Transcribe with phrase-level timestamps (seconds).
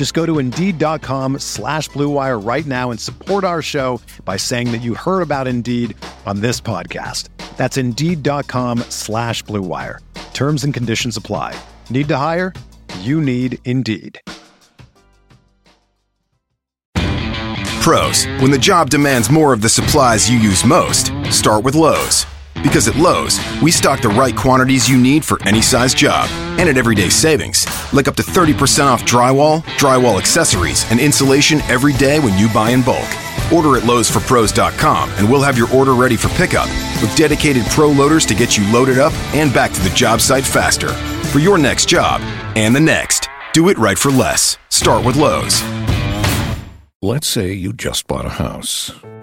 [0.00, 4.78] Just go to Indeed.com slash BlueWire right now and support our show by saying that
[4.78, 7.28] you heard about Indeed on this podcast.
[7.58, 9.98] That's Indeed.com slash BlueWire.
[10.32, 11.54] Terms and conditions apply.
[11.90, 12.54] Need to hire?
[13.00, 14.22] You need Indeed.
[16.94, 22.24] Pros, when the job demands more of the supplies you use most, start with Lowe's.
[22.62, 26.68] Because at Lowe's, we stock the right quantities you need for any size job and
[26.68, 32.20] at everyday savings, like up to 30% off drywall, drywall accessories, and insulation every day
[32.20, 33.08] when you buy in bulk.
[33.52, 36.68] Order at Lowe'sForPros.com and we'll have your order ready for pickup
[37.02, 40.44] with dedicated pro loaders to get you loaded up and back to the job site
[40.44, 40.88] faster.
[41.32, 42.20] For your next job
[42.56, 44.58] and the next, do it right for less.
[44.68, 45.62] Start with Lowe's.
[47.02, 48.92] Let's say you just bought a house.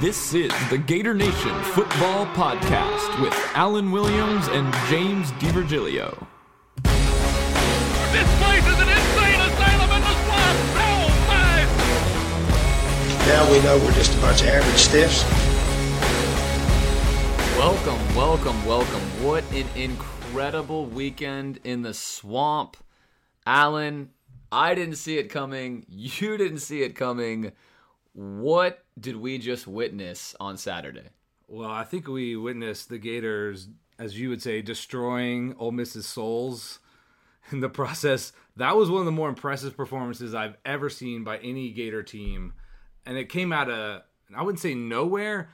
[0.00, 6.24] This is the Gator Nation Football Podcast with Alan Williams and James DiVirgilio.
[8.12, 10.58] This place is an insane asylum in the swamp!
[10.76, 11.68] No, five!
[13.26, 15.24] Now we know we're just a bunch of average stiffs.
[17.58, 19.02] Welcome, welcome, welcome.
[19.24, 22.76] What an incredible weekend in the swamp.
[23.44, 24.10] Alan,
[24.52, 25.86] I didn't see it coming.
[25.88, 27.50] You didn't see it coming.
[28.12, 31.10] What did we just witness on Saturday?
[31.46, 36.78] Well, I think we witnessed the Gators, as you would say, destroying Ole Miss's souls
[37.50, 38.32] in the process.
[38.56, 42.52] That was one of the more impressive performances I've ever seen by any Gator team.
[43.06, 44.02] And it came out of,
[44.36, 45.48] I wouldn't say nowhere,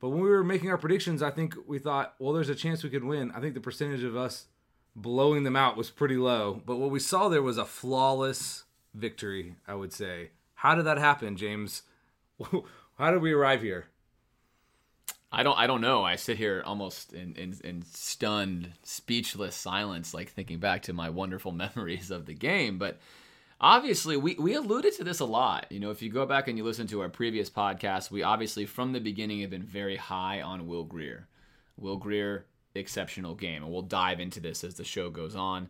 [0.00, 2.84] but when we were making our predictions, I think we thought, well, there's a chance
[2.84, 3.32] we could win.
[3.32, 4.46] I think the percentage of us
[4.94, 6.62] blowing them out was pretty low.
[6.64, 10.30] But what we saw there was a flawless victory, I would say.
[10.54, 11.82] How did that happen, James?
[12.98, 13.86] How did we arrive here?
[15.32, 16.04] I don't I don't know.
[16.04, 21.10] I sit here almost in, in, in stunned, speechless silence, like thinking back to my
[21.10, 22.78] wonderful memories of the game.
[22.78, 22.98] But
[23.60, 25.66] obviously we, we alluded to this a lot.
[25.70, 28.64] You know, if you go back and you listen to our previous podcast, we obviously
[28.64, 31.26] from the beginning have been very high on Will Grier.
[31.76, 32.46] Will Grier,
[32.76, 33.64] exceptional game.
[33.64, 35.68] And we'll dive into this as the show goes on.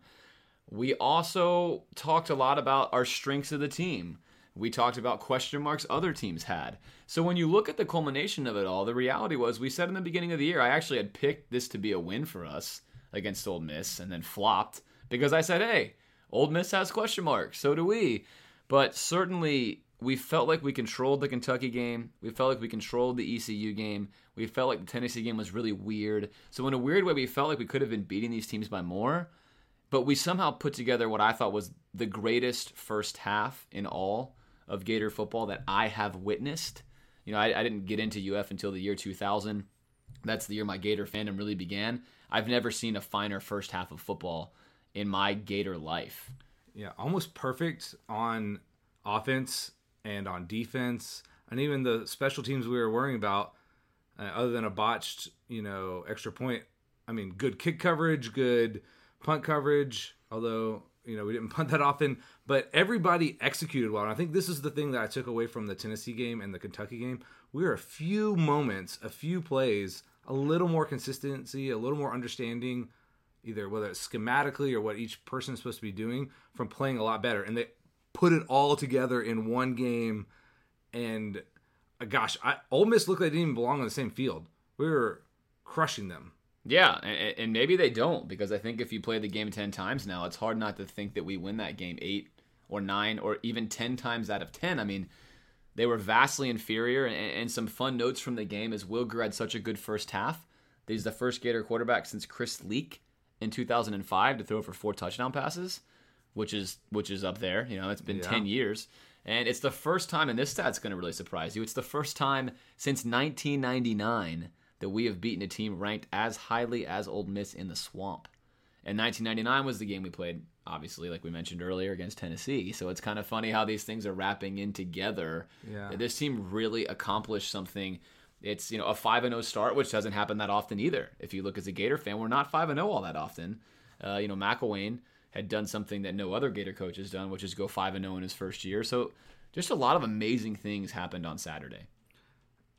[0.70, 4.18] We also talked a lot about our strengths of the team.
[4.56, 6.78] We talked about question marks other teams had.
[7.06, 9.88] So when you look at the culmination of it all, the reality was we said
[9.88, 12.24] in the beginning of the year, I actually had picked this to be a win
[12.24, 12.82] for us
[13.12, 15.94] against Ole Miss and then flopped because I said, hey,
[16.30, 17.58] Ole Miss has question marks.
[17.58, 18.26] So do we.
[18.68, 22.10] But certainly we felt like we controlled the Kentucky game.
[22.22, 24.08] We felt like we controlled the ECU game.
[24.36, 26.30] We felt like the Tennessee game was really weird.
[26.50, 28.68] So in a weird way, we felt like we could have been beating these teams
[28.68, 29.30] by more.
[29.90, 34.36] But we somehow put together what I thought was the greatest first half in all
[34.68, 36.82] of Gator football that I have witnessed.
[37.24, 39.64] You know, I, I, didn't get into UF until the year 2000.
[40.24, 42.02] That's the year my Gator fandom really began.
[42.30, 44.54] I've never seen a finer first half of football
[44.94, 46.30] in my Gator life.
[46.74, 48.60] Yeah, almost perfect on
[49.04, 49.72] offense
[50.04, 53.52] and on defense, and even the special teams we were worrying about.
[54.18, 56.62] Uh, other than a botched, you know, extra point.
[57.08, 58.82] I mean, good kick coverage, good
[59.24, 60.16] punt coverage.
[60.30, 64.02] Although you know we didn't punt that often, but everybody executed well.
[64.02, 66.40] And I think this is the thing that I took away from the Tennessee game
[66.40, 67.20] and the Kentucky game.
[67.52, 72.12] We were a few moments, a few plays, a little more consistency, a little more
[72.12, 72.88] understanding,
[73.44, 76.98] either whether it's schematically or what each person is supposed to be doing, from playing
[76.98, 77.42] a lot better.
[77.42, 77.68] And they
[78.12, 80.26] put it all together in one game.
[80.92, 81.42] And
[82.00, 84.46] uh, gosh, I, Ole Miss looked like they didn't even belong on the same field.
[84.76, 85.22] We were
[85.64, 86.32] crushing them.
[86.66, 89.70] Yeah, and, and maybe they don't because I think if you play the game ten
[89.70, 92.28] times now, it's hard not to think that we win that game eight
[92.68, 94.80] or nine or even ten times out of ten.
[94.80, 95.08] I mean,
[95.74, 99.24] they were vastly inferior, and, and some fun notes from the game is Will Grier
[99.24, 100.46] had such a good first half.
[100.86, 103.02] He's the first Gator quarterback since Chris Leak
[103.40, 105.80] in 2005 to throw for four touchdown passes,
[106.34, 107.66] which is which is up there.
[107.68, 108.30] You know, it's been Yeah.
[108.30, 108.88] 10 years.
[109.26, 111.62] And it's the first time, and this stat's going to really surprise you.
[111.62, 114.50] It's the first time since 1999
[114.84, 118.28] that we have beaten a team ranked as highly as Ole Miss in the swamp.
[118.84, 122.70] And 1999 was the game we played, obviously, like we mentioned earlier, against Tennessee.
[122.72, 125.46] So it's kind of funny how these things are wrapping in together.
[125.72, 125.92] Yeah.
[125.96, 127.98] This team really accomplished something.
[128.42, 131.08] It's you know a five and zero start, which doesn't happen that often either.
[131.18, 133.60] If you look as a Gator fan, we're not five and zero all that often.
[134.06, 134.98] Uh, you know, McElwain
[135.30, 138.04] had done something that no other Gator coach has done, which is go five and
[138.04, 138.84] zero in his first year.
[138.84, 139.12] So
[139.50, 141.86] just a lot of amazing things happened on Saturday.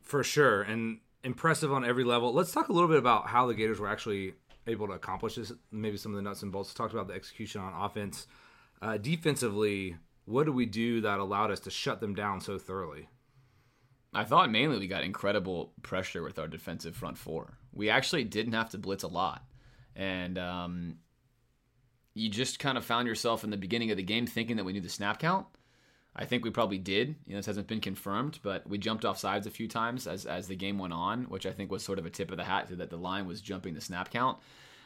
[0.04, 2.32] For sure, and impressive on every level.
[2.32, 4.34] Let's talk a little bit about how the Gators were actually
[4.68, 5.52] able to accomplish this.
[5.72, 6.74] Maybe some of the nuts and bolts.
[6.74, 8.28] Talked about the execution on offense,
[8.82, 9.98] uh, defensively.
[10.26, 13.10] What did we do that allowed us to shut them down so thoroughly?
[14.14, 17.58] I thought mainly we got incredible pressure with our defensive front four.
[17.74, 19.44] We actually didn't have to blitz a lot.
[19.96, 20.98] And um,
[22.14, 24.74] you just kind of found yourself in the beginning of the game thinking that we
[24.74, 25.48] knew the snap count.
[26.16, 27.16] I think we probably did.
[27.28, 30.26] You know, this hasn't been confirmed, but we jumped off sides a few times as,
[30.26, 32.44] as the game went on, which I think was sort of a tip of the
[32.46, 34.38] hat to that the line was jumping the snap count.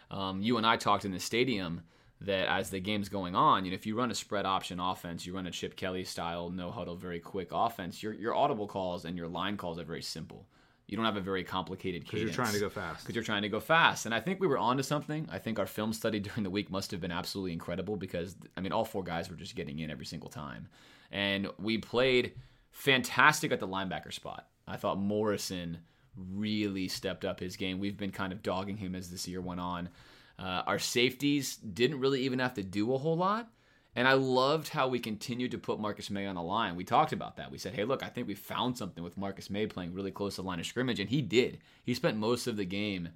[0.10, 1.81] Um, you and I talked in the stadium
[2.22, 5.26] that as the game's going on, you know, if you run a spread option offense,
[5.26, 9.06] you run a Chip Kelly style no huddle, very quick offense, your your audible calls
[9.06, 10.48] and your line calls are very simple.
[10.88, 13.04] You don't have a very complicated Because you're trying to go fast.
[13.04, 14.08] because you're trying to go fast.
[14.08, 15.30] And I think we were onto something.
[15.32, 18.62] I think our film study during the week must have been absolutely incredible because I
[18.62, 20.68] mean all four guys were just getting in every single time.
[21.12, 22.34] And we played
[22.72, 24.48] fantastic at the linebacker spot.
[24.68, 25.80] I thought Morrison
[26.16, 27.80] really stepped up his game.
[27.80, 29.90] We've been kind of dogging him as this year went on.
[30.38, 33.50] Uh, our safeties didn't really even have to do a whole lot.
[33.96, 36.76] And I loved how we continued to put Marcus Maye on the line.
[36.76, 37.52] We talked about that.
[37.52, 40.36] We said, hey, look, I think we found something with Marcus Maye playing really close
[40.36, 41.00] to the line of scrimmage.
[41.00, 41.58] And he did.
[41.84, 43.10] He spent most of the game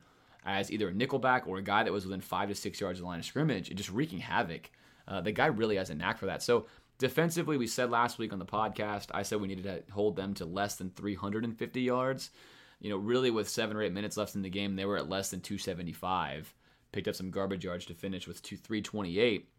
[0.46, 3.04] as either a nickelback or a guy that was within five to six yards of
[3.04, 4.72] the line of scrimmage and just wreaking havoc.
[5.08, 6.42] Uh, the guy really has a knack for that.
[6.42, 6.66] So
[7.04, 10.34] defensively, we said last week on the podcast, I said we needed to hold them
[10.36, 12.32] to less than 350 yards.
[12.80, 15.10] You know, really with seven or eight minutes left in the game, they were at
[15.10, 16.54] less than 275.
[16.94, 19.50] Picked up some garbage yards to finish with two, 328.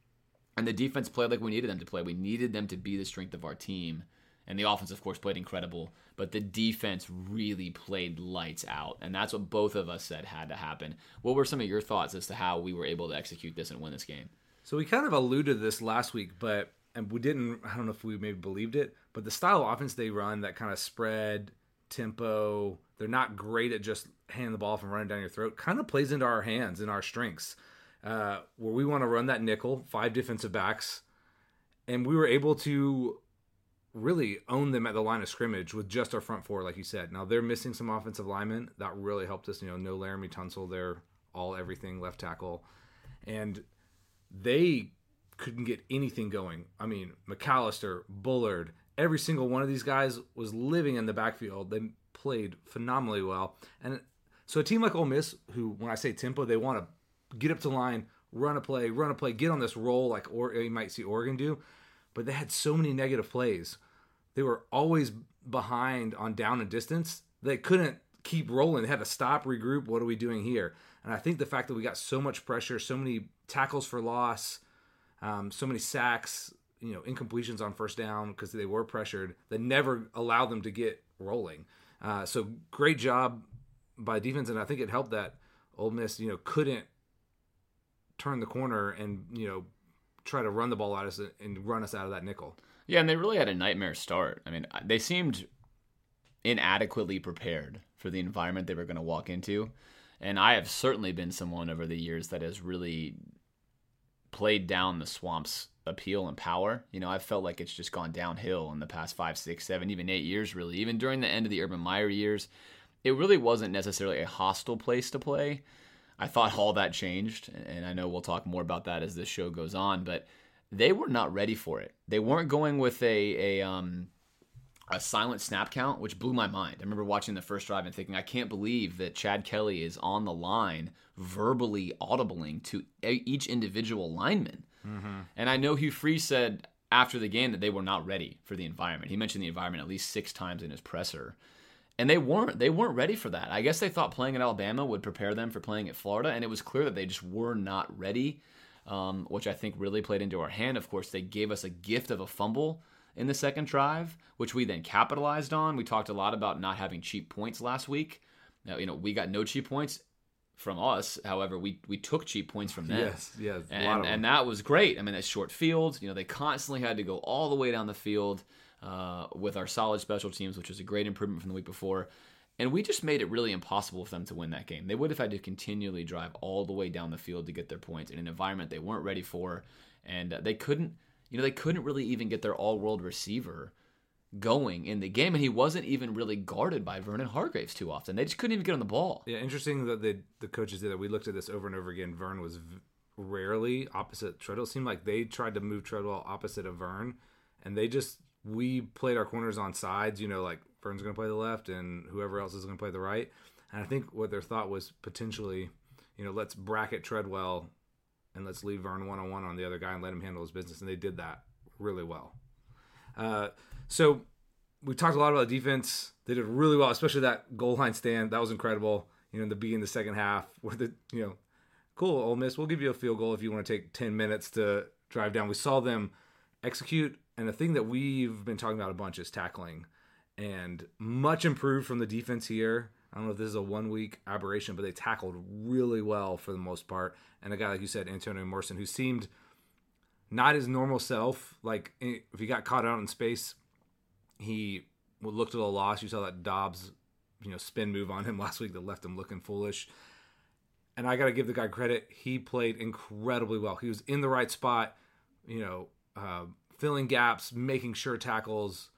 [0.56, 2.00] And the defense played like we needed them to play.
[2.00, 4.04] We needed them to be the strength of our team.
[4.46, 5.92] And the offense, of course, played incredible.
[6.16, 8.96] But the defense really played lights out.
[9.02, 10.94] And that's what both of us said had to happen.
[11.20, 13.70] What were some of your thoughts as to how we were able to execute this
[13.70, 14.30] and win this game?
[14.62, 17.60] So we kind of alluded to this last week, but and we didn't.
[17.64, 20.42] I don't know if we maybe believed it, but the style of offense they run,
[20.42, 21.50] that kind of spread
[21.90, 25.56] tempo, they're not great at just handing the ball off and running down your throat.
[25.56, 27.56] Kind of plays into our hands and our strengths,
[28.02, 31.02] uh, where we want to run that nickel, five defensive backs,
[31.86, 33.18] and we were able to
[33.92, 36.82] really own them at the line of scrimmage with just our front four, like you
[36.82, 37.12] said.
[37.12, 38.70] Now they're missing some offensive linemen.
[38.78, 39.62] That really helped us.
[39.62, 41.02] You know, no Laremy Tunsil, they're
[41.34, 42.64] all everything left tackle,
[43.26, 43.62] and
[44.30, 44.90] they
[45.36, 46.64] couldn't get anything going.
[46.78, 51.70] I mean, McCalister, Bullard, every single one of these guys was living in the backfield.
[51.70, 51.80] They
[52.12, 53.56] played phenomenally well.
[53.82, 54.00] And
[54.46, 57.50] so a team like Ole Miss, who when I say tempo, they want to get
[57.50, 60.54] up to line, run a play, run a play, get on this roll like or
[60.54, 61.58] you might see Oregon do.
[62.14, 63.78] But they had so many negative plays.
[64.34, 65.12] They were always
[65.48, 67.22] behind on down and distance.
[67.42, 68.82] They couldn't keep rolling.
[68.82, 69.86] They had to stop, regroup.
[69.86, 70.74] What are we doing here?
[71.04, 74.00] And I think the fact that we got so much pressure, so many tackles for
[74.00, 74.60] loss,
[75.24, 79.60] um, so many sacks, you know, incompletions on first down because they were pressured, that
[79.60, 81.64] never allowed them to get rolling.
[82.02, 83.42] Uh, so great job
[83.96, 85.36] by defense, and I think it helped that
[85.78, 86.84] Ole Miss, you know, couldn't
[88.18, 89.64] turn the corner and you know
[90.24, 92.56] try to run the ball at us and run us out of that nickel.
[92.86, 94.42] Yeah, and they really had a nightmare start.
[94.46, 95.46] I mean, they seemed
[96.44, 99.70] inadequately prepared for the environment they were going to walk into.
[100.20, 103.14] And I have certainly been someone over the years that has really
[104.34, 106.84] played down the swamp's appeal and power.
[106.90, 109.90] You know, I've felt like it's just gone downhill in the past five, six, seven,
[109.90, 110.76] even eight years, really.
[110.78, 112.48] Even during the end of the Urban Meyer years,
[113.04, 115.62] it really wasn't necessarily a hostile place to play.
[116.18, 119.28] I thought all that changed, and I know we'll talk more about that as this
[119.28, 120.26] show goes on, but
[120.72, 121.92] they were not ready for it.
[122.08, 124.08] They weren't going with a a um
[124.90, 126.76] a silent snap count, which blew my mind.
[126.78, 129.96] I remember watching the first drive and thinking, I can't believe that Chad Kelly is
[129.98, 134.64] on the line verbally audibling to each individual lineman.
[135.36, 138.56] And I know Hugh Freeze said after the game that they were not ready for
[138.56, 139.10] the environment.
[139.10, 141.36] He mentioned the environment at least six times in his presser.
[141.98, 142.58] And they weren't.
[142.58, 143.48] They weren't ready for that.
[143.50, 146.42] I guess they thought playing at Alabama would prepare them for playing at Florida, and
[146.42, 148.42] it was clear that they just were not ready,
[148.86, 150.76] um, which I think really played into our hand.
[150.76, 152.82] Of course, they gave us a gift of a fumble
[153.16, 155.76] in the second drive, which we then capitalized on.
[155.76, 158.22] We talked a lot about not having cheap points last week.
[158.64, 160.00] Now, you know, we got no cheap points
[160.56, 161.18] from us.
[161.24, 163.00] However, we we took cheap points from them.
[163.00, 164.98] Yes, yes, and, and that was great.
[164.98, 165.98] I mean, it's short field.
[166.00, 168.42] You know, they constantly had to go all the way down the field
[168.82, 172.08] uh, with our solid special teams, which was a great improvement from the week before.
[172.58, 174.86] And we just made it really impossible for them to win that game.
[174.86, 177.68] They would have had to continually drive all the way down the field to get
[177.68, 179.64] their points in an environment they weren't ready for,
[180.04, 180.94] and uh, they couldn't.
[181.30, 183.72] You know, they couldn't really even get their all-world receiver
[184.38, 188.16] going in the game, and he wasn't even really guarded by Vernon Hargreaves too often.
[188.16, 189.22] They just couldn't even get on the ball.
[189.26, 190.98] Yeah, interesting that they, the coaches did that.
[190.98, 192.14] We looked at this over and over again.
[192.14, 192.80] Vern was v-
[193.16, 194.64] rarely opposite Treadwell.
[194.64, 197.14] It seemed like they tried to move Treadwell opposite of Vern,
[197.62, 200.20] and they just we played our corners on sides.
[200.20, 202.82] You know, like Vern's going to play the left, and whoever else is going to
[202.82, 203.30] play the right.
[203.72, 205.70] And I think what their thought was potentially,
[206.16, 207.70] you know, let's bracket Treadwell,
[208.34, 210.42] and let's leave Vern one on one on the other guy and let him handle
[210.42, 210.80] his business.
[210.80, 211.42] And they did that
[211.78, 212.34] really well.
[213.16, 213.48] Uh,
[213.88, 214.22] so
[214.82, 216.12] we talked a lot about the defense.
[216.26, 218.30] They did really well, especially that goal line stand.
[218.30, 219.08] That was incredible.
[219.32, 221.34] You know, the beginning in the second half, where the you know,
[221.94, 224.16] cool, Ole Miss, we'll give you a field goal if you want to take ten
[224.16, 225.48] minutes to drive down.
[225.48, 226.10] We saw them
[226.62, 229.86] execute, and the thing that we've been talking about a bunch is tackling,
[230.38, 232.90] and much improved from the defense here.
[233.14, 236.36] I don't know if this is a one week aberration, but they tackled really well
[236.36, 237.14] for the most part.
[237.42, 239.28] And a guy like you said, Antonio Morrison, who seemed
[240.32, 241.54] not his normal self.
[241.62, 243.54] Like if he got caught out in space,
[244.38, 244.86] he
[245.22, 246.02] looked a little lost.
[246.02, 246.90] You saw that Dobbs,
[247.42, 249.88] you know, spin move on him last week that left him looking foolish.
[250.96, 252.08] And I got to give the guy credit.
[252.08, 253.76] He played incredibly well.
[253.76, 254.96] He was in the right spot,
[255.46, 256.44] you know, uh,
[256.78, 258.90] filling gaps, making sure tackles.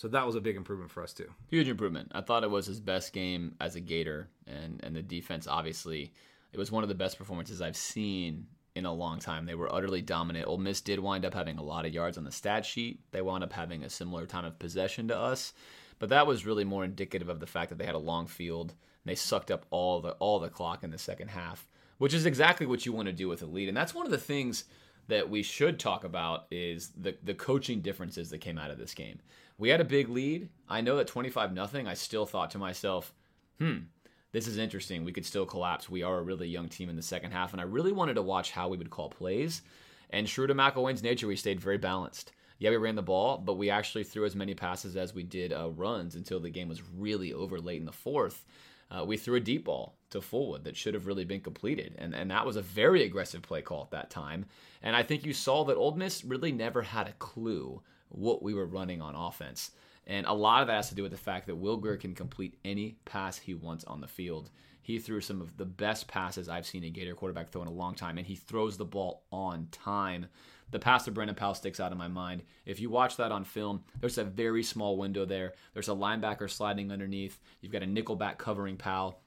[0.00, 1.28] So that was a big improvement for us too.
[1.48, 2.12] Huge improvement.
[2.14, 6.14] I thought it was his best game as a Gator, and and the defense obviously
[6.54, 9.44] it was one of the best performances I've seen in a long time.
[9.44, 10.46] They were utterly dominant.
[10.46, 13.00] Ole Miss did wind up having a lot of yards on the stat sheet.
[13.10, 15.52] They wound up having a similar time of possession to us,
[15.98, 18.70] but that was really more indicative of the fact that they had a long field
[18.70, 22.24] and they sucked up all the all the clock in the second half, which is
[22.24, 23.68] exactly what you want to do with a lead.
[23.68, 24.64] And that's one of the things
[25.08, 28.94] that we should talk about is the the coaching differences that came out of this
[28.94, 29.20] game.
[29.60, 30.48] We had a big lead.
[30.70, 33.12] I know that 25 nothing, I still thought to myself,
[33.58, 33.80] "Hmm,
[34.32, 35.04] this is interesting.
[35.04, 35.90] We could still collapse.
[35.90, 38.22] We are a really young team in the second half, and I really wanted to
[38.22, 39.60] watch how we would call plays.
[40.08, 42.32] And true to McElwain's nature, we stayed very balanced.
[42.58, 45.52] Yeah, we ran the ball, but we actually threw as many passes as we did
[45.52, 48.46] uh, runs until the game was really over late in the fourth.
[48.90, 52.14] Uh, we threw a deep ball to Fulwood that should have really been completed, and
[52.14, 54.46] and that was a very aggressive play call at that time.
[54.82, 58.54] And I think you saw that Ole Miss really never had a clue what we
[58.54, 59.70] were running on offense.
[60.06, 62.14] And a lot of that has to do with the fact that Will Grier can
[62.14, 64.50] complete any pass he wants on the field.
[64.82, 67.72] He threw some of the best passes I've seen a Gator quarterback throw in a
[67.72, 70.26] long time, and he throws the ball on time.
[70.70, 72.42] The pass to Brandon Powell sticks out in my mind.
[72.64, 75.52] If you watch that on film, there's a very small window there.
[75.74, 77.38] There's a linebacker sliding underneath.
[77.60, 79.20] You've got a nickelback covering Powell.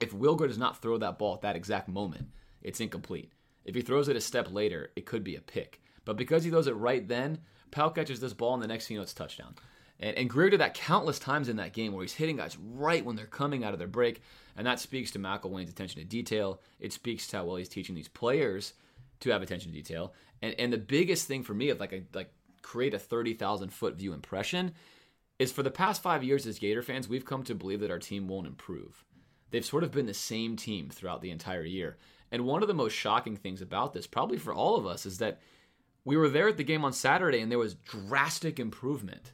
[0.00, 2.28] If Will Grier does not throw that ball at that exact moment,
[2.62, 3.32] it's incomplete.
[3.64, 5.80] If he throws it a step later, it could be a pick.
[6.04, 7.38] But because he throws it right then,
[7.70, 9.54] Powell catches this ball, and the next thing you know, it's touchdown.
[10.00, 13.04] And, and Grier did that countless times in that game where he's hitting guys right
[13.04, 14.22] when they're coming out of their break.
[14.56, 16.60] And that speaks to McElwain's attention to detail.
[16.80, 18.74] It speaks to how well he's teaching these players
[19.20, 20.14] to have attention to detail.
[20.42, 22.32] And and the biggest thing for me of like a like
[22.62, 24.72] create a thirty thousand foot view impression
[25.38, 27.98] is for the past five years as Gator fans, we've come to believe that our
[27.98, 29.04] team won't improve.
[29.50, 31.96] They've sort of been the same team throughout the entire year.
[32.30, 35.18] And one of the most shocking things about this, probably for all of us, is
[35.18, 35.40] that
[36.04, 39.32] we were there at the game on Saturday and there was drastic improvement.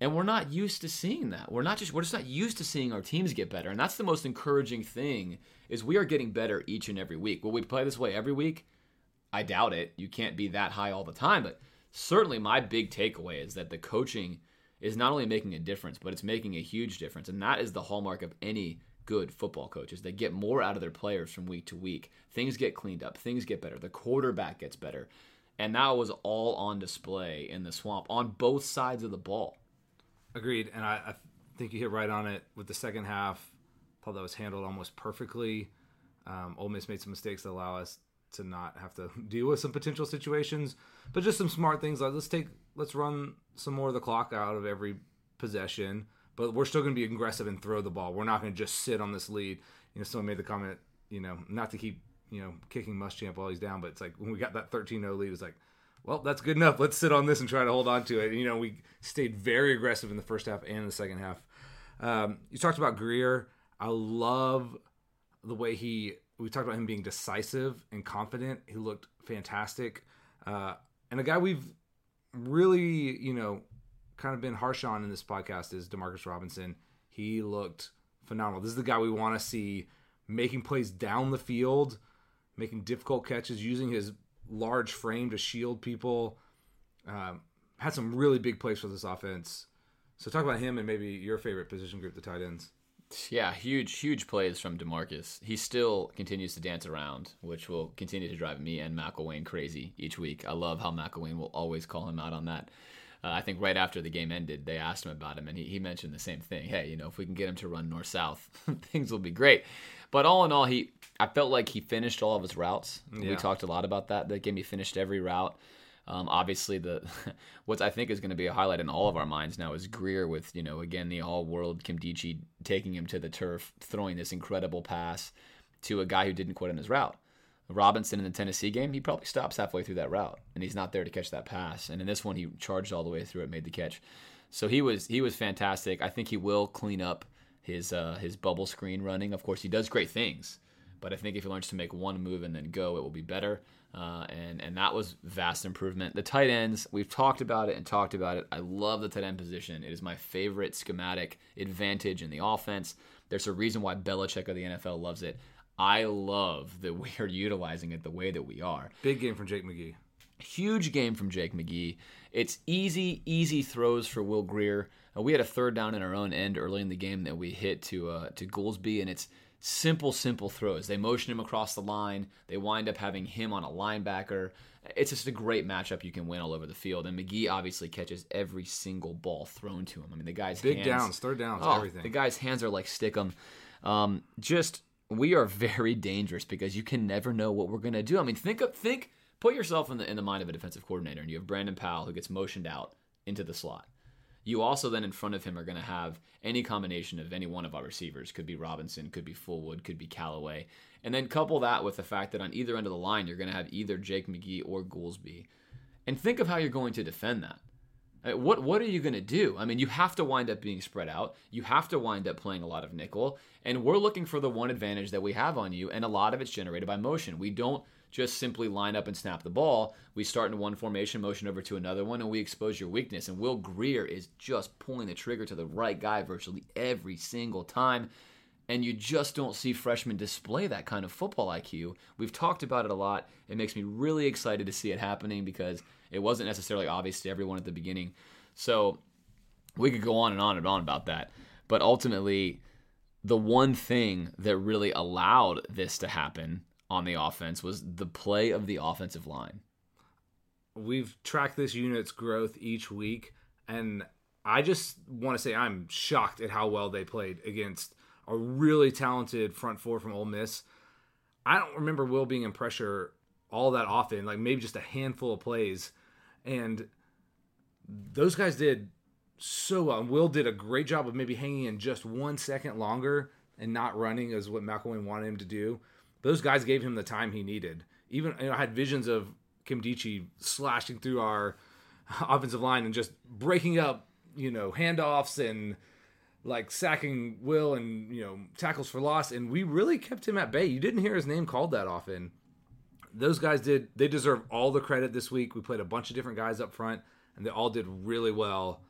[0.00, 1.52] And we're not used to seeing that.
[1.52, 3.70] We're not just we're just not used to seeing our teams get better.
[3.70, 7.44] And that's the most encouraging thing is we are getting better each and every week.
[7.44, 8.66] Will we play this way every week?
[9.32, 9.92] I doubt it.
[9.96, 11.60] You can't be that high all the time, but
[11.92, 14.40] certainly my big takeaway is that the coaching
[14.80, 17.28] is not only making a difference, but it's making a huge difference.
[17.28, 20.02] And that is the hallmark of any good football coaches.
[20.02, 22.10] They get more out of their players from week to week.
[22.32, 23.78] Things get cleaned up, things get better.
[23.78, 25.08] The quarterback gets better.
[25.62, 29.56] And that was all on display in the swamp on both sides of the ball.
[30.34, 31.14] Agreed, and I, I
[31.56, 33.52] think you hit right on it with the second half.
[34.02, 35.70] Thought that was handled almost perfectly.
[36.26, 37.98] Um, Ole Miss made some mistakes that allow us
[38.32, 40.74] to not have to deal with some potential situations,
[41.12, 44.32] but just some smart things like let's take let's run some more of the clock
[44.34, 44.96] out of every
[45.38, 48.12] possession, but we're still going to be aggressive and throw the ball.
[48.12, 49.58] We're not going to just sit on this lead.
[49.94, 50.78] You know, someone made the comment,
[51.08, 52.02] you know, not to keep
[52.32, 55.16] you know kicking Muschamp while he's down, but it's like when we got that 13-0
[55.16, 55.54] lead, it's like
[56.04, 56.80] well, that's good enough.
[56.80, 58.30] Let's sit on this and try to hold on to it.
[58.30, 61.40] And, you know, we stayed very aggressive in the first half and the second half.
[62.00, 63.48] Um, you talked about Grier.
[63.78, 64.76] I love
[65.44, 66.14] the way he.
[66.38, 68.60] We talked about him being decisive and confident.
[68.66, 70.04] He looked fantastic,
[70.44, 70.74] uh,
[71.10, 71.64] and a guy we've
[72.34, 73.60] really, you know,
[74.16, 76.74] kind of been harsh on in this podcast is Demarcus Robinson.
[77.08, 77.90] He looked
[78.24, 78.60] phenomenal.
[78.60, 79.88] This is the guy we want to see
[80.26, 81.98] making plays down the field,
[82.56, 84.12] making difficult catches, using his
[84.48, 86.38] large frame to shield people.
[87.06, 87.40] Um,
[87.78, 89.66] had some really big plays for this offense.
[90.18, 92.70] So talk about him and maybe your favorite position group, the tight ends.
[93.28, 95.42] Yeah, huge, huge plays from Demarcus.
[95.42, 99.92] He still continues to dance around, which will continue to drive me and McElwain crazy
[99.98, 100.46] each week.
[100.46, 102.70] I love how McElwain will always call him out on that.
[103.24, 105.64] Uh, I think right after the game ended, they asked him about him, and he,
[105.64, 106.68] he mentioned the same thing.
[106.68, 108.50] Hey, you know, if we can get him to run north south,
[108.82, 109.64] things will be great.
[110.10, 113.02] But all in all, he I felt like he finished all of his routes.
[113.12, 113.30] Yeah.
[113.30, 114.28] We talked a lot about that.
[114.28, 115.56] That game, he finished every route.
[116.08, 117.02] Um, obviously, the
[117.64, 119.72] what I think is going to be a highlight in all of our minds now
[119.72, 123.72] is Grier with you know again the all-world Kim Nkemdiche taking him to the turf,
[123.80, 125.32] throwing this incredible pass
[125.82, 127.16] to a guy who didn't quit on his route.
[127.72, 130.92] Robinson in the Tennessee game, he probably stops halfway through that route, and he's not
[130.92, 131.88] there to catch that pass.
[131.88, 134.00] And in this one, he charged all the way through it, made the catch.
[134.50, 136.02] So he was he was fantastic.
[136.02, 137.24] I think he will clean up
[137.62, 139.32] his uh, his bubble screen running.
[139.32, 140.58] Of course, he does great things,
[141.00, 143.10] but I think if he learns to make one move and then go, it will
[143.10, 143.62] be better.
[143.94, 146.14] Uh, and and that was vast improvement.
[146.14, 148.46] The tight ends, we've talked about it and talked about it.
[148.50, 149.84] I love the tight end position.
[149.84, 152.94] It is my favorite schematic advantage in the offense.
[153.28, 155.38] There's a reason why Belichick of the NFL loves it.
[155.82, 158.88] I love that we are utilizing it the way that we are.
[159.02, 159.96] Big game from Jake McGee.
[160.38, 161.96] Huge game from Jake McGee.
[162.30, 164.88] It's easy, easy throws for Will Grier.
[165.16, 167.36] Uh, we had a third down in our own end early in the game that
[167.36, 169.26] we hit to uh, to Goolsby, and it's
[169.58, 170.86] simple, simple throws.
[170.86, 172.28] They motion him across the line.
[172.46, 174.50] They wind up having him on a linebacker.
[174.94, 177.08] It's just a great matchup you can win all over the field.
[177.08, 180.10] And McGee obviously catches every single ball thrown to him.
[180.12, 182.04] I mean, the guy's big hands, downs, third downs, oh, everything.
[182.04, 183.32] The guy's hands are like stickum.
[183.82, 184.82] Um, just
[185.18, 188.18] we are very dangerous because you can never know what we're going to do.
[188.18, 189.10] I mean, think of think
[189.40, 191.74] put yourself in the in the mind of a defensive coordinator and you have Brandon
[191.74, 192.94] Powell who gets motioned out
[193.26, 193.86] into the slot.
[194.44, 197.46] You also then in front of him are going to have any combination of any
[197.46, 198.32] one of our receivers.
[198.32, 200.66] Could be Robinson, could be Fulwood, could be Callaway.
[201.04, 203.36] And then couple that with the fact that on either end of the line you're
[203.36, 205.46] going to have either Jake McGee or Goolsby.
[206.06, 207.60] And think of how you're going to defend that.
[208.24, 209.56] Uh, what what are you going to do?
[209.58, 211.34] I mean, you have to wind up being spread out.
[211.50, 214.50] You have to wind up playing a lot of nickel, and we're looking for the
[214.50, 217.38] one advantage that we have on you, and a lot of it's generated by motion.
[217.38, 217.82] We don't
[218.12, 219.96] just simply line up and snap the ball.
[220.14, 223.28] We start in one formation, motion over to another one, and we expose your weakness.
[223.28, 227.64] And Will Grier is just pulling the trigger to the right guy virtually every single
[227.64, 228.10] time.
[228.68, 231.96] And you just don't see freshmen display that kind of football IQ.
[232.18, 233.28] We've talked about it a lot.
[233.48, 235.82] It makes me really excited to see it happening because
[236.12, 238.12] it wasn't necessarily obvious to everyone at the beginning.
[238.54, 238.98] So
[239.76, 241.30] we could go on and on and on about that.
[241.68, 242.60] But ultimately,
[243.24, 248.50] the one thing that really allowed this to happen on the offense was the play
[248.50, 249.60] of the offensive line.
[250.74, 253.32] We've tracked this unit's growth each week,
[253.68, 254.04] and
[254.44, 257.94] I just want to say I'm shocked at how well they played against
[258.28, 260.62] a really talented front four from Ole Miss.
[261.44, 263.12] I don't remember Will being in pressure
[263.50, 265.92] all that often, like maybe just a handful of plays.
[266.44, 266.88] And
[267.88, 268.88] those guys did
[269.38, 270.04] so well.
[270.04, 273.96] Will did a great job of maybe hanging in just one second longer and not
[273.96, 275.80] running as what McElwain wanted him to do.
[276.22, 277.84] Those guys gave him the time he needed.
[278.10, 279.28] Even you know, I had visions of
[279.64, 281.56] Kim Nkemdiche slashing through our
[282.28, 285.76] offensive line and just breaking up, you know, handoffs and
[286.44, 290.50] like sacking Will and you know tackles for loss, and we really kept him at
[290.50, 290.66] bay.
[290.66, 292.32] You didn't hear his name called that often.
[293.14, 293.88] Those guys did.
[293.96, 295.54] They deserve all the credit this week.
[295.54, 297.02] We played a bunch of different guys up front,
[297.36, 298.80] and they all did really well.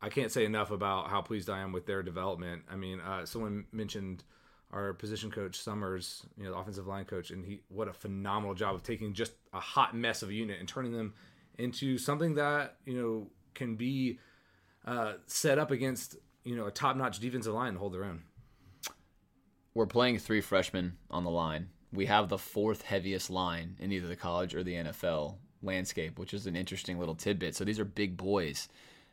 [0.00, 2.62] I can't say enough about how pleased I am with their development.
[2.70, 4.24] I mean, uh, someone mentioned
[4.72, 8.54] our position coach Summers, you know, the offensive line coach, and he what a phenomenal
[8.54, 11.14] job of taking just a hot mess of a unit and turning them
[11.58, 14.18] into something that you know can be
[14.84, 18.22] uh, set up against you know a top-notch defensive line and hold their own.
[19.74, 21.68] We're playing three freshmen on the line.
[21.92, 26.34] We have the fourth heaviest line in either the college or the NFL landscape, which
[26.34, 27.54] is an interesting little tidbit.
[27.54, 28.68] So these are big boys,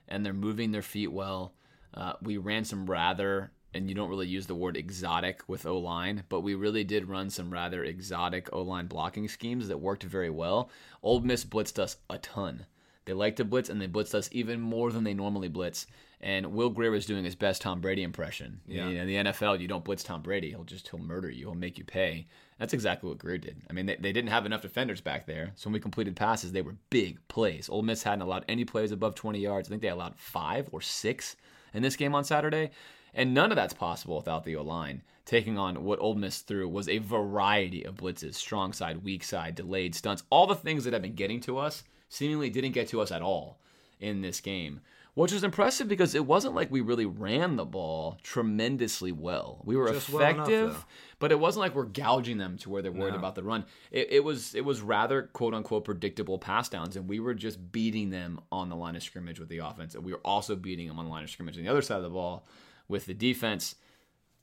[0.08, 1.54] and they're moving their feet well.
[1.94, 5.78] Uh, we ran some rather and you don't really use the word exotic with O
[5.78, 10.04] line, but we really did run some rather exotic O line blocking schemes that worked
[10.04, 10.70] very well.
[11.02, 12.66] Ole Miss blitzed us a ton.
[13.06, 15.88] They like to blitz, and they blitzed us even more than they normally blitz.
[16.24, 18.62] And Will Grier was doing his best Tom Brady impression.
[18.66, 18.88] Yeah.
[18.88, 21.48] You know, in the NFL, you don't blitz Tom Brady; he'll just he'll murder you.
[21.48, 22.28] He'll make you pay.
[22.58, 23.58] That's exactly what Grier did.
[23.70, 26.54] I mean, they, they didn't have enough defenders back there, so when we completed passes,
[26.54, 27.68] they were big plays.
[27.68, 29.68] Ole Miss hadn't allowed any plays above 20 yards.
[29.68, 31.36] I think they allowed five or six
[31.74, 32.72] in this game on Saturday,
[33.14, 36.68] and none of that's possible without the O line taking on what Ole Miss threw
[36.68, 40.94] was a variety of blitzes, strong side, weak side, delayed stunts, all the things that
[40.94, 43.58] have been getting to us seemingly didn't get to us at all
[44.00, 44.82] in this game
[45.16, 49.62] which was impressive because it wasn't like we really ran the ball tremendously well.
[49.64, 50.86] We were Just well enough, effective,
[51.20, 53.20] but it wasn't like we're gouging them to where they're worried No.
[53.20, 53.66] about the run.
[53.92, 57.72] It, it was it was rather quote unquote predictable pass downs, and we were just
[57.72, 60.88] beating them on the line of scrimmage with the offense, and we were also beating
[60.88, 62.46] them on the line of scrimmage on the other side of the ball
[62.88, 63.76] with the defense.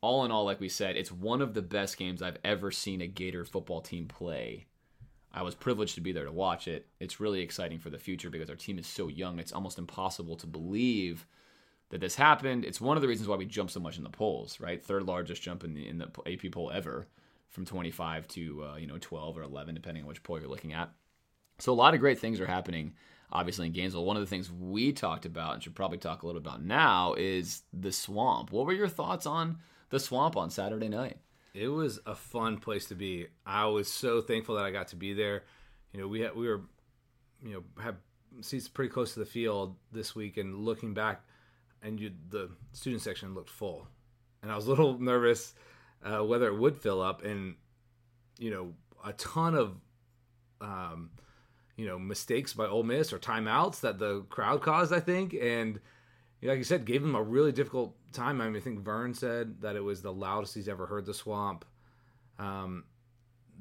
[0.02, 3.02] All in all, like we said, it's one of the best games I've ever seen
[3.02, 4.64] a Gator football team play.
[5.33, 6.87] I was privileged to be there to watch it.
[6.99, 9.38] It's really exciting for the future because our team is so young.
[9.38, 11.27] It's almost impossible to believe
[11.90, 12.64] that this happened.
[12.64, 14.83] It's one of the reasons why we jumped so much in the polls, right?
[14.83, 17.07] Third largest jump in the in the AP poll ever,
[17.49, 20.73] from 25 to uh, you know 12 or 11, depending on which poll you're looking
[20.73, 20.90] at.
[21.59, 22.95] So a lot of great things are happening,
[23.31, 24.05] obviously in Gainesville.
[24.05, 27.14] One of the things we talked about and should probably talk a little about now
[27.14, 28.51] is the swamp.
[28.51, 29.59] What were your thoughts on
[29.90, 31.19] the swamp on Saturday night?
[31.52, 33.26] It was a fun place to be.
[33.44, 35.44] I was so thankful that I got to be there.
[35.92, 36.60] You know, we had we were,
[37.42, 37.96] you know, have
[38.40, 41.22] seats pretty close to the field this week, and looking back,
[41.82, 43.88] and you the student section looked full,
[44.42, 45.54] and I was a little nervous
[46.04, 47.54] uh, whether it would fill up, and
[48.38, 48.72] you know,
[49.04, 49.76] a ton of,
[50.60, 51.10] um,
[51.76, 55.80] you know, mistakes by Ole Miss or timeouts that the crowd caused, I think, and
[56.42, 58.40] like you said, gave him a really difficult time.
[58.40, 61.14] I mean, I think Vern said that it was the loudest he's ever heard the
[61.14, 61.64] swamp.
[62.38, 62.85] Um,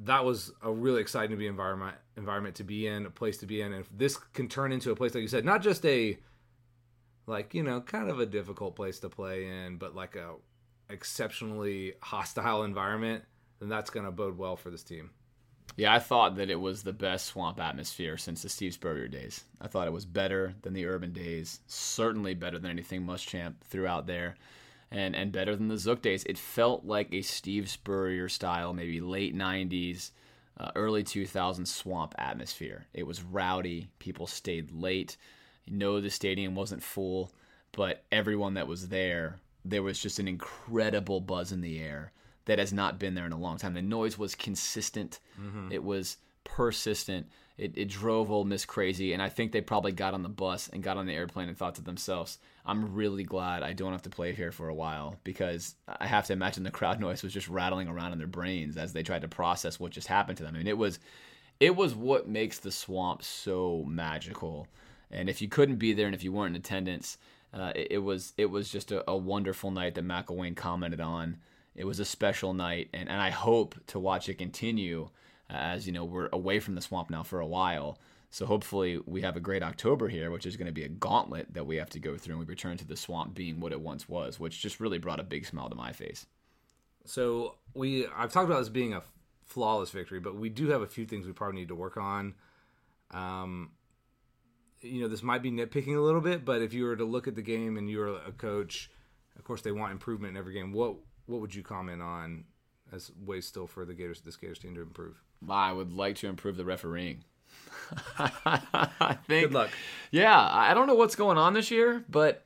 [0.04, 3.46] that was a really exciting to be environment environment to be in, a place to
[3.46, 5.86] be in, and if this can turn into a place like you said, not just
[5.86, 6.18] a
[7.28, 10.36] like you know kind of a difficult place to play in, but like a
[10.90, 13.24] exceptionally hostile environment,
[13.60, 15.12] then that's going to bode well for this team.
[15.78, 19.46] Yeah, I thought that it was the best swamp atmosphere since the Steve Spurrier days.
[19.62, 23.88] I thought it was better than the urban days, certainly better than anything Muschamp threw
[23.88, 24.36] out there,
[24.92, 26.24] and and better than the Zook days.
[26.26, 30.12] It felt like a Steve Spurrier style, maybe late '90s,
[30.60, 32.88] uh, early 2000s swamp atmosphere.
[32.94, 33.88] It was rowdy.
[34.00, 35.16] People stayed late.
[35.68, 37.32] No, the stadium wasn't full,
[37.72, 42.12] but everyone that was there, there was just an incredible buzz in the air
[42.50, 43.74] that has not been there in a long time.
[43.74, 45.20] The noise was consistent.
[45.72, 47.28] It was persistent.
[47.58, 50.70] It, it drove Ole Miss crazy, and I think they probably got on the bus
[50.72, 54.04] and got on the airplane and thought to themselves, "I'm really glad I don't have
[54.04, 57.34] to play here for a while because I have to imagine the crowd noise was
[57.34, 60.44] just rattling around in their brains as they tried to process what just happened to
[60.44, 60.56] them.
[60.56, 61.00] I mean, it was
[61.60, 64.68] it was what makes the swamp so magical.
[65.12, 67.18] And if you couldn't be there and if you weren't in attendance,
[67.54, 71.38] uh, it, it was it was just a, a wonderful night that McElwain commented on.
[71.80, 75.10] It was a special night, and, and I hope to watch it continue
[75.50, 77.98] uh, as you know we're away from the swamp now for a while.
[78.32, 81.54] So hopefully we have a great October here, which is going to be a gauntlet
[81.54, 83.80] that we have to go through, and we return to the swamp being what it
[83.80, 86.26] once was, which just really brought a big smile to my face.
[87.06, 89.02] So we I've talked about this being a
[89.46, 92.36] flawless victory, but we do have a few things we probably need to work on.
[93.12, 93.72] Um,
[94.82, 97.30] you know, this might be nitpicking a little bit, but if you were to look
[97.30, 98.92] at the game and you were a coach,
[99.38, 100.74] of course they want improvement in every game.
[100.74, 100.98] What
[101.30, 102.46] what would you comment on
[102.92, 105.22] as ways still for the Gators this Gators team to improve?
[105.48, 107.24] I would like to improve the refereeing.
[108.20, 109.48] I think.
[109.48, 109.70] Good luck.
[110.12, 112.46] Yeah, I don't know what's going on this year, but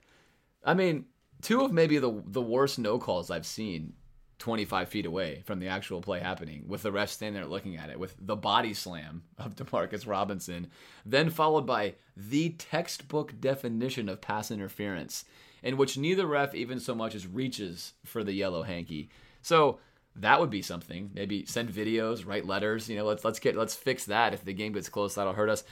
[0.63, 1.06] I mean,
[1.41, 3.93] two of maybe the the worst no calls I've seen
[4.39, 7.89] 25 feet away from the actual play happening, with the ref standing there looking at
[7.89, 10.67] it, with the body slam of Demarcus Robinson,
[11.06, 15.26] then followed by the textbook definition of pass interference,
[15.63, 19.10] in which neither ref even so much as reaches for the yellow hanky.
[19.41, 19.80] So
[20.15, 21.10] that would be something.
[21.13, 22.88] Maybe send videos, write letters.
[22.89, 24.34] You know, let's let's get let's fix that.
[24.34, 25.63] If the game gets close, that'll hurt us.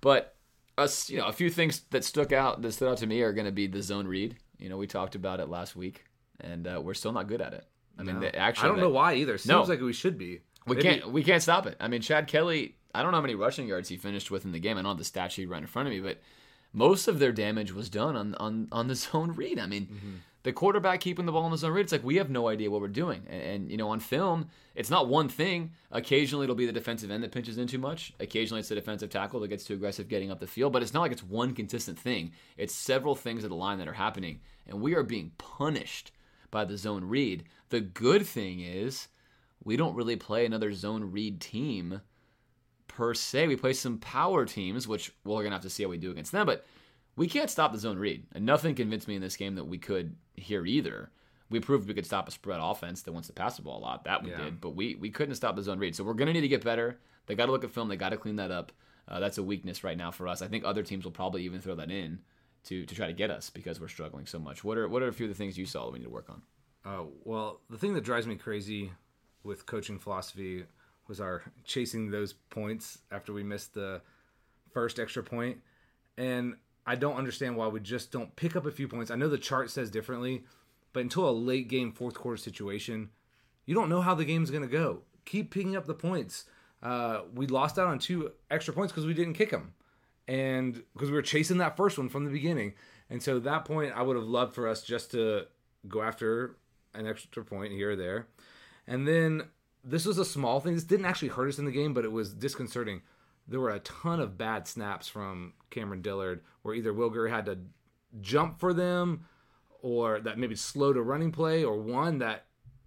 [0.00, 0.34] But
[0.76, 3.32] us, you know, a few things that stuck out that stood out to me are
[3.32, 4.36] going to be the zone read.
[4.58, 6.04] You know, we talked about it last week,
[6.40, 7.64] and uh, we're still not good at it.
[7.98, 9.38] I mean, the, actually, I don't know why either.
[9.38, 9.62] Seems No.
[9.62, 10.40] like we should be.
[10.66, 11.76] we Maybe- can't we can't stop it.
[11.80, 12.76] I mean, Chad Kelly.
[12.94, 14.78] I don't know how many rushing yards he finished with in the game.
[14.78, 16.18] I don't have the stat sheet right in front of me, but
[16.72, 19.58] most of their damage was done on on on the zone read.
[19.58, 20.14] I mean, Mm-hmm.
[20.44, 21.82] the quarterback keeping the ball in the zone read.
[21.82, 23.22] It's like we have no idea what we're doing.
[23.28, 25.72] And, and you know, on film, it's not one thing.
[25.90, 28.12] Occasionally, it'll be the defensive end that pinches in too much.
[28.20, 30.72] Occasionally, it's the defensive tackle that gets too aggressive getting up the field.
[30.72, 32.32] But it's not like it's one consistent thing.
[32.56, 36.12] It's several things at the line that are happening, and we are being punished
[36.50, 37.44] by the zone read.
[37.70, 39.08] The good thing is
[39.64, 42.00] we don't really play another zone read team
[42.98, 43.46] per se.
[43.46, 46.10] We play some power teams, which we're going to have to see how we do
[46.10, 46.46] against them.
[46.46, 46.66] But
[47.14, 48.26] we can't stop the zone read.
[48.32, 51.12] And nothing convinced me in this game that we could here either.
[51.48, 53.84] We proved we could stop a spread offense that wants to pass the ball a
[53.84, 54.02] lot.
[54.02, 54.44] That we Yeah.
[54.46, 55.94] did, but we we couldn't stop the zone read.
[55.94, 56.98] So we're gonna need to get better.
[57.26, 57.88] They got to look at film.
[57.88, 58.72] They got to clean that up.
[59.06, 60.42] Uh, that's a weakness right now for us.
[60.42, 62.18] I think other teams will probably even throw that in
[62.64, 64.64] to to try to get us because we're struggling so much.
[64.64, 66.10] What are what are a few of the things you saw that we need to
[66.10, 66.42] work on?
[66.84, 68.90] Uh, well, the thing that drives me crazy
[69.44, 70.64] with coaching philosophy
[71.08, 74.00] was our chasing those points after we missed the
[74.72, 75.58] first extra point.
[76.16, 79.10] And I don't understand why we just don't pick up a few points.
[79.10, 80.44] I know the chart says differently,
[80.92, 83.10] but until a late game fourth quarter situation,
[83.66, 85.02] you don't know how the game's going to go.
[85.24, 86.44] Keep picking up the points.
[86.82, 89.74] Uh, we lost out on two extra points because we didn't kick them,
[90.26, 92.72] and because we were chasing that first one from the beginning.
[93.10, 95.46] And so at that point, I would have loved for us just to
[95.86, 96.56] go after
[96.94, 98.28] an extra point here or there.
[98.86, 99.42] And then
[99.84, 100.74] this was a small thing.
[100.74, 103.02] This didn't actually hurt us in the game, but it was disconcerting.
[103.46, 107.46] There were a ton of bad snaps from Cameron Dillard where either Will Grier had
[107.46, 107.58] to
[108.20, 109.26] jump for them
[109.80, 112.44] or that maybe slowed a running play or one that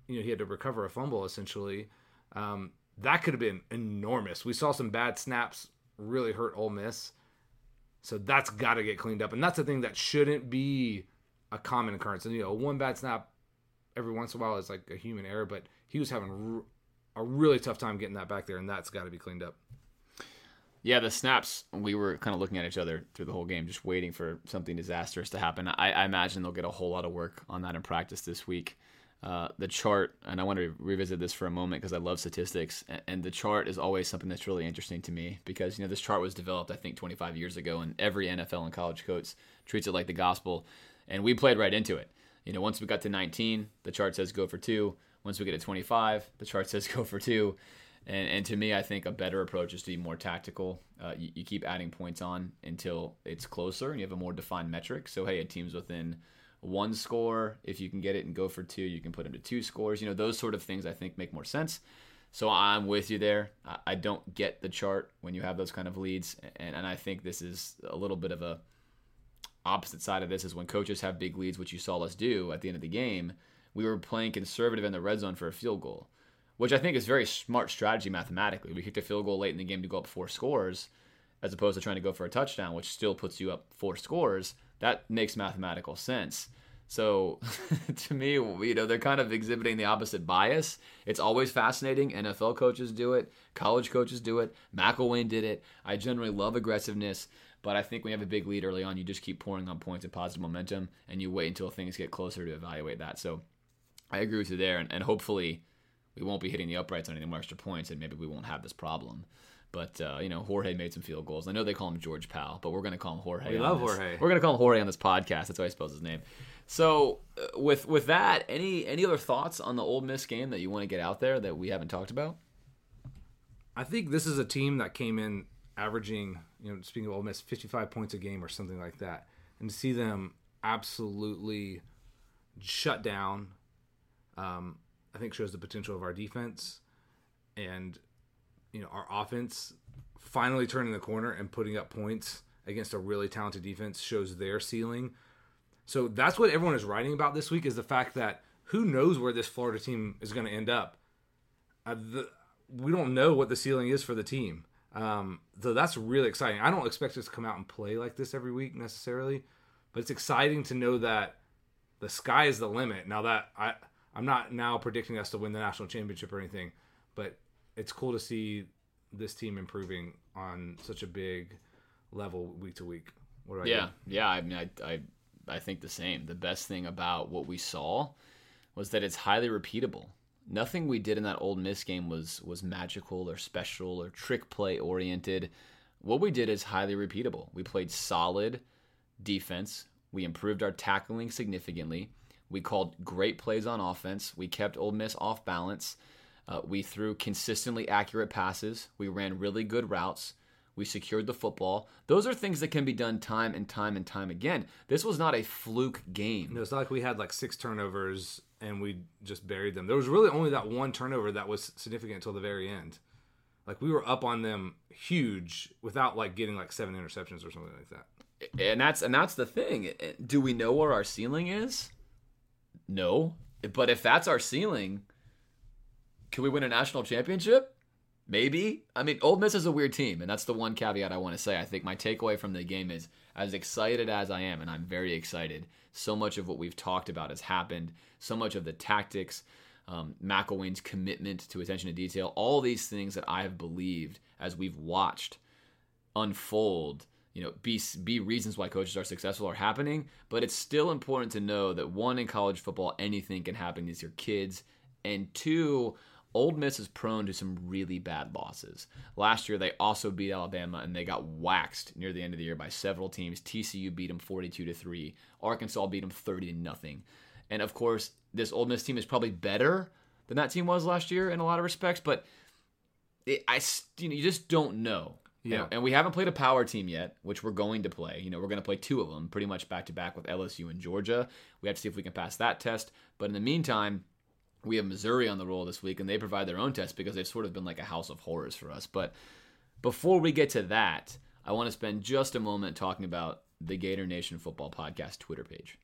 [0.08, 1.89] you know he had to recover a fumble essentially.
[2.36, 4.45] Um, that could have been enormous.
[4.45, 7.13] We saw some bad snaps really hurt Ole Miss.
[8.01, 9.34] So that's got to get cleaned up.
[9.34, 11.06] And that's a thing that shouldn't be
[11.51, 12.25] a common occurrence.
[12.25, 13.30] And, you know, one bad snap
[13.95, 16.63] every once in a while is like a human error, but he was having
[17.15, 19.56] a really tough time getting that back there, and that's got to be cleaned up.
[20.84, 23.67] Yeah, the snaps, we were kind of looking at each other through the whole game,
[23.67, 25.67] just waiting for something disastrous to happen.
[25.67, 28.47] I, I imagine they'll get a whole lot of work on that in practice this
[28.47, 28.78] week.
[29.21, 32.19] Uh, the chart, and I want to revisit this for a moment because I love
[32.19, 35.86] statistics, and, and the chart is always something that's really interesting to me because you
[35.86, 39.06] know this chart was developed I think 25 years ago, and every NFL and college
[39.06, 39.36] coach
[39.67, 40.65] treats it like the gospel,
[41.08, 42.10] and we played right into it.
[42.45, 44.95] You know, once we got to 19, the chart says go for two.
[45.24, 47.56] Once we get to 25, the chart says go for two.
[48.08, 50.82] And, and to me, I think a better approach is to be more tactical.
[51.02, 54.34] Uh, you, you keep adding points on until it's closer and you have a more
[54.34, 55.08] defined metric.
[55.08, 56.18] So, hey, a team's within
[56.62, 57.58] one score.
[57.64, 59.62] If you can get it and go for two, you can put them to two
[59.62, 60.02] scores.
[60.02, 61.80] You know, those sort of things I think make more sense.
[62.32, 63.52] So I'm with you there.
[63.66, 66.38] I, I don't get the chart when you have those kind of leads.
[66.56, 68.62] And, and I think this is a little bit of a
[69.64, 72.52] opposite side of this is when coaches have big leads, which you saw us do
[72.52, 73.34] at the end of the game.
[73.74, 76.08] We were playing conservative in the red zone for a field goal
[76.62, 78.72] which I think is very smart strategy mathematically.
[78.72, 80.90] We kicked a field goal late in the game to go up four scores,
[81.42, 83.96] as opposed to trying to go for a touchdown, which still puts you up four
[83.96, 84.54] scores.
[84.78, 86.50] That makes mathematical sense.
[86.88, 87.40] So,
[87.96, 90.78] to me, you know, they're kind of exhibiting the opposite bias.
[91.08, 92.12] It's always fascinating.
[92.12, 94.54] NFL coaches do it, college coaches do it.
[94.78, 95.64] McElwain did it.
[95.84, 97.28] I generally love aggressiveness,
[97.64, 99.68] but I think when you have a big lead early on, you just keep pouring
[99.68, 103.18] on points of positive momentum, and you wait until things get closer to evaluate that.
[103.18, 103.42] So,
[104.12, 105.63] I agree with you there, and, and hopefully
[106.15, 108.45] we won't be hitting the uprights on any more extra points, and maybe we won't
[108.45, 109.26] have this problem.
[109.71, 111.47] But uh, you know, Jorge made some field goals.
[111.47, 113.52] I know they call him George Powell, but we're going to call him Jorge.
[113.52, 113.89] We love this.
[113.89, 114.17] Jorge.
[114.19, 115.47] We're going to call him Jorge on this podcast.
[115.47, 116.21] That's why I suppose his name.
[116.67, 120.60] So uh, with with that, any any other thoughts on the Ole Miss game that
[120.60, 122.36] you want to get out there that we haven't talked about?
[123.76, 125.45] I think this is a team that came in
[125.78, 129.28] averaging, you know, speaking of Ole Miss, 55 points a game or something like that.
[129.60, 131.82] And to see them absolutely
[132.60, 133.47] shut down,
[134.38, 134.78] um,
[135.13, 136.80] I think shows the potential of our defense
[137.58, 137.98] and,
[138.72, 139.74] you know, our offense
[140.20, 144.60] finally turning the corner and putting up points against a really talented defense shows their
[144.60, 145.12] ceiling.
[145.86, 149.20] So that's what everyone is writing about this week is the fact that who knows
[149.20, 150.98] where this Florida team is going to end up.
[151.86, 152.30] Uh, the,
[152.74, 154.63] we don't know what the ceiling is for the team.
[154.94, 156.62] Um, so that's really exciting.
[156.62, 159.44] I don't expect us to come out and play like this every week necessarily,
[159.91, 161.36] but it's exciting to know that
[162.00, 163.08] the sky is the limit.
[163.08, 163.74] Now that I
[164.15, 166.71] I'm not now predicting us to win the national championship or anything,
[167.15, 167.38] but
[167.76, 168.65] it's cool to see
[169.13, 171.58] this team improving on such a big
[172.12, 173.08] level week to week.
[173.45, 174.15] What about Yeah, you?
[174.17, 174.28] yeah.
[174.28, 175.00] I mean, I, I
[175.47, 176.26] I think the same.
[176.26, 178.10] The best thing about what we saw
[178.76, 180.08] was that it's highly repeatable.
[180.47, 184.50] Nothing we did in that Ole Miss game was was magical or special or trick
[184.50, 185.50] play oriented.
[186.00, 187.50] What we did is highly repeatable.
[187.54, 188.62] We played solid
[189.24, 189.86] defense.
[190.12, 192.10] We improved our tackling significantly.
[192.52, 194.34] We called great plays on offense.
[194.36, 195.98] We kept Ole Miss off balance.
[196.48, 198.90] Uh, we threw consistently accurate passes.
[198.98, 200.34] We ran really good routes.
[200.76, 201.88] We secured the football.
[202.08, 204.66] Those are things that can be done time and time and time again.
[204.88, 206.52] This was not a fluke game.
[206.54, 209.88] No, it's not like we had like six turnovers and we just buried them.
[209.88, 213.00] There was really only that one turnover that was significant until the very end.
[213.68, 217.74] Like we were up on them huge without like getting like seven interceptions or something
[217.78, 218.62] like that.
[218.62, 219.92] and that's and that's the thing.
[220.26, 221.92] Do we know where our ceiling is?
[222.88, 223.36] No.
[223.74, 225.02] But if that's our ceiling,
[226.32, 227.76] can we win a national championship?
[228.28, 228.86] Maybe.
[228.96, 231.36] I mean, Ole Miss is a weird team, and that's the one caveat I want
[231.36, 231.60] to say.
[231.60, 234.86] I think my takeaway from the game is as excited as I am, and I'm
[234.86, 237.91] very excited, so much of what we've talked about has happened.
[238.20, 239.44] So much of the tactics,
[239.88, 244.56] um, McElwain's commitment to attention to detail, all these things that I have believed as
[244.56, 245.38] we've watched
[246.15, 250.91] unfold you know be be reasons why coaches are successful are happening but it's still
[250.91, 254.63] important to know that one in college football anything can happen these are kids
[255.04, 255.96] and two
[256.34, 258.88] Ole Miss is prone to some really bad losses.
[259.17, 262.46] Last year, they also beat Alabama and they got waxed near the end of the
[262.46, 263.41] year by several teams.
[263.41, 265.13] TCU beat them 42 to 3.
[265.41, 267.04] Arkansas beat them 30 to nothing.
[267.50, 269.91] And of course, this Ole Miss team is probably better
[270.28, 272.26] than that team was last year in a lot of respects, but
[273.26, 273.60] it, I
[273.98, 275.15] you, know, you just don't know.
[275.43, 275.63] Yeah.
[275.63, 278.21] And, and we haven't played a power team yet, which we're going to play.
[278.23, 280.27] You know, we're going to play two of them pretty much back to back with
[280.27, 281.27] LSU and Georgia.
[281.62, 282.91] We have to see if we can pass that test.
[283.17, 284.04] But in the meantime,
[284.63, 287.15] we have Missouri on the roll this week, and they provide their own test because
[287.15, 288.86] they've sort of been like a house of horrors for us.
[288.86, 289.13] But
[289.82, 293.77] before we get to that, I want to spend just a moment talking about the
[293.77, 295.77] Gator Nation Football Podcast Twitter page.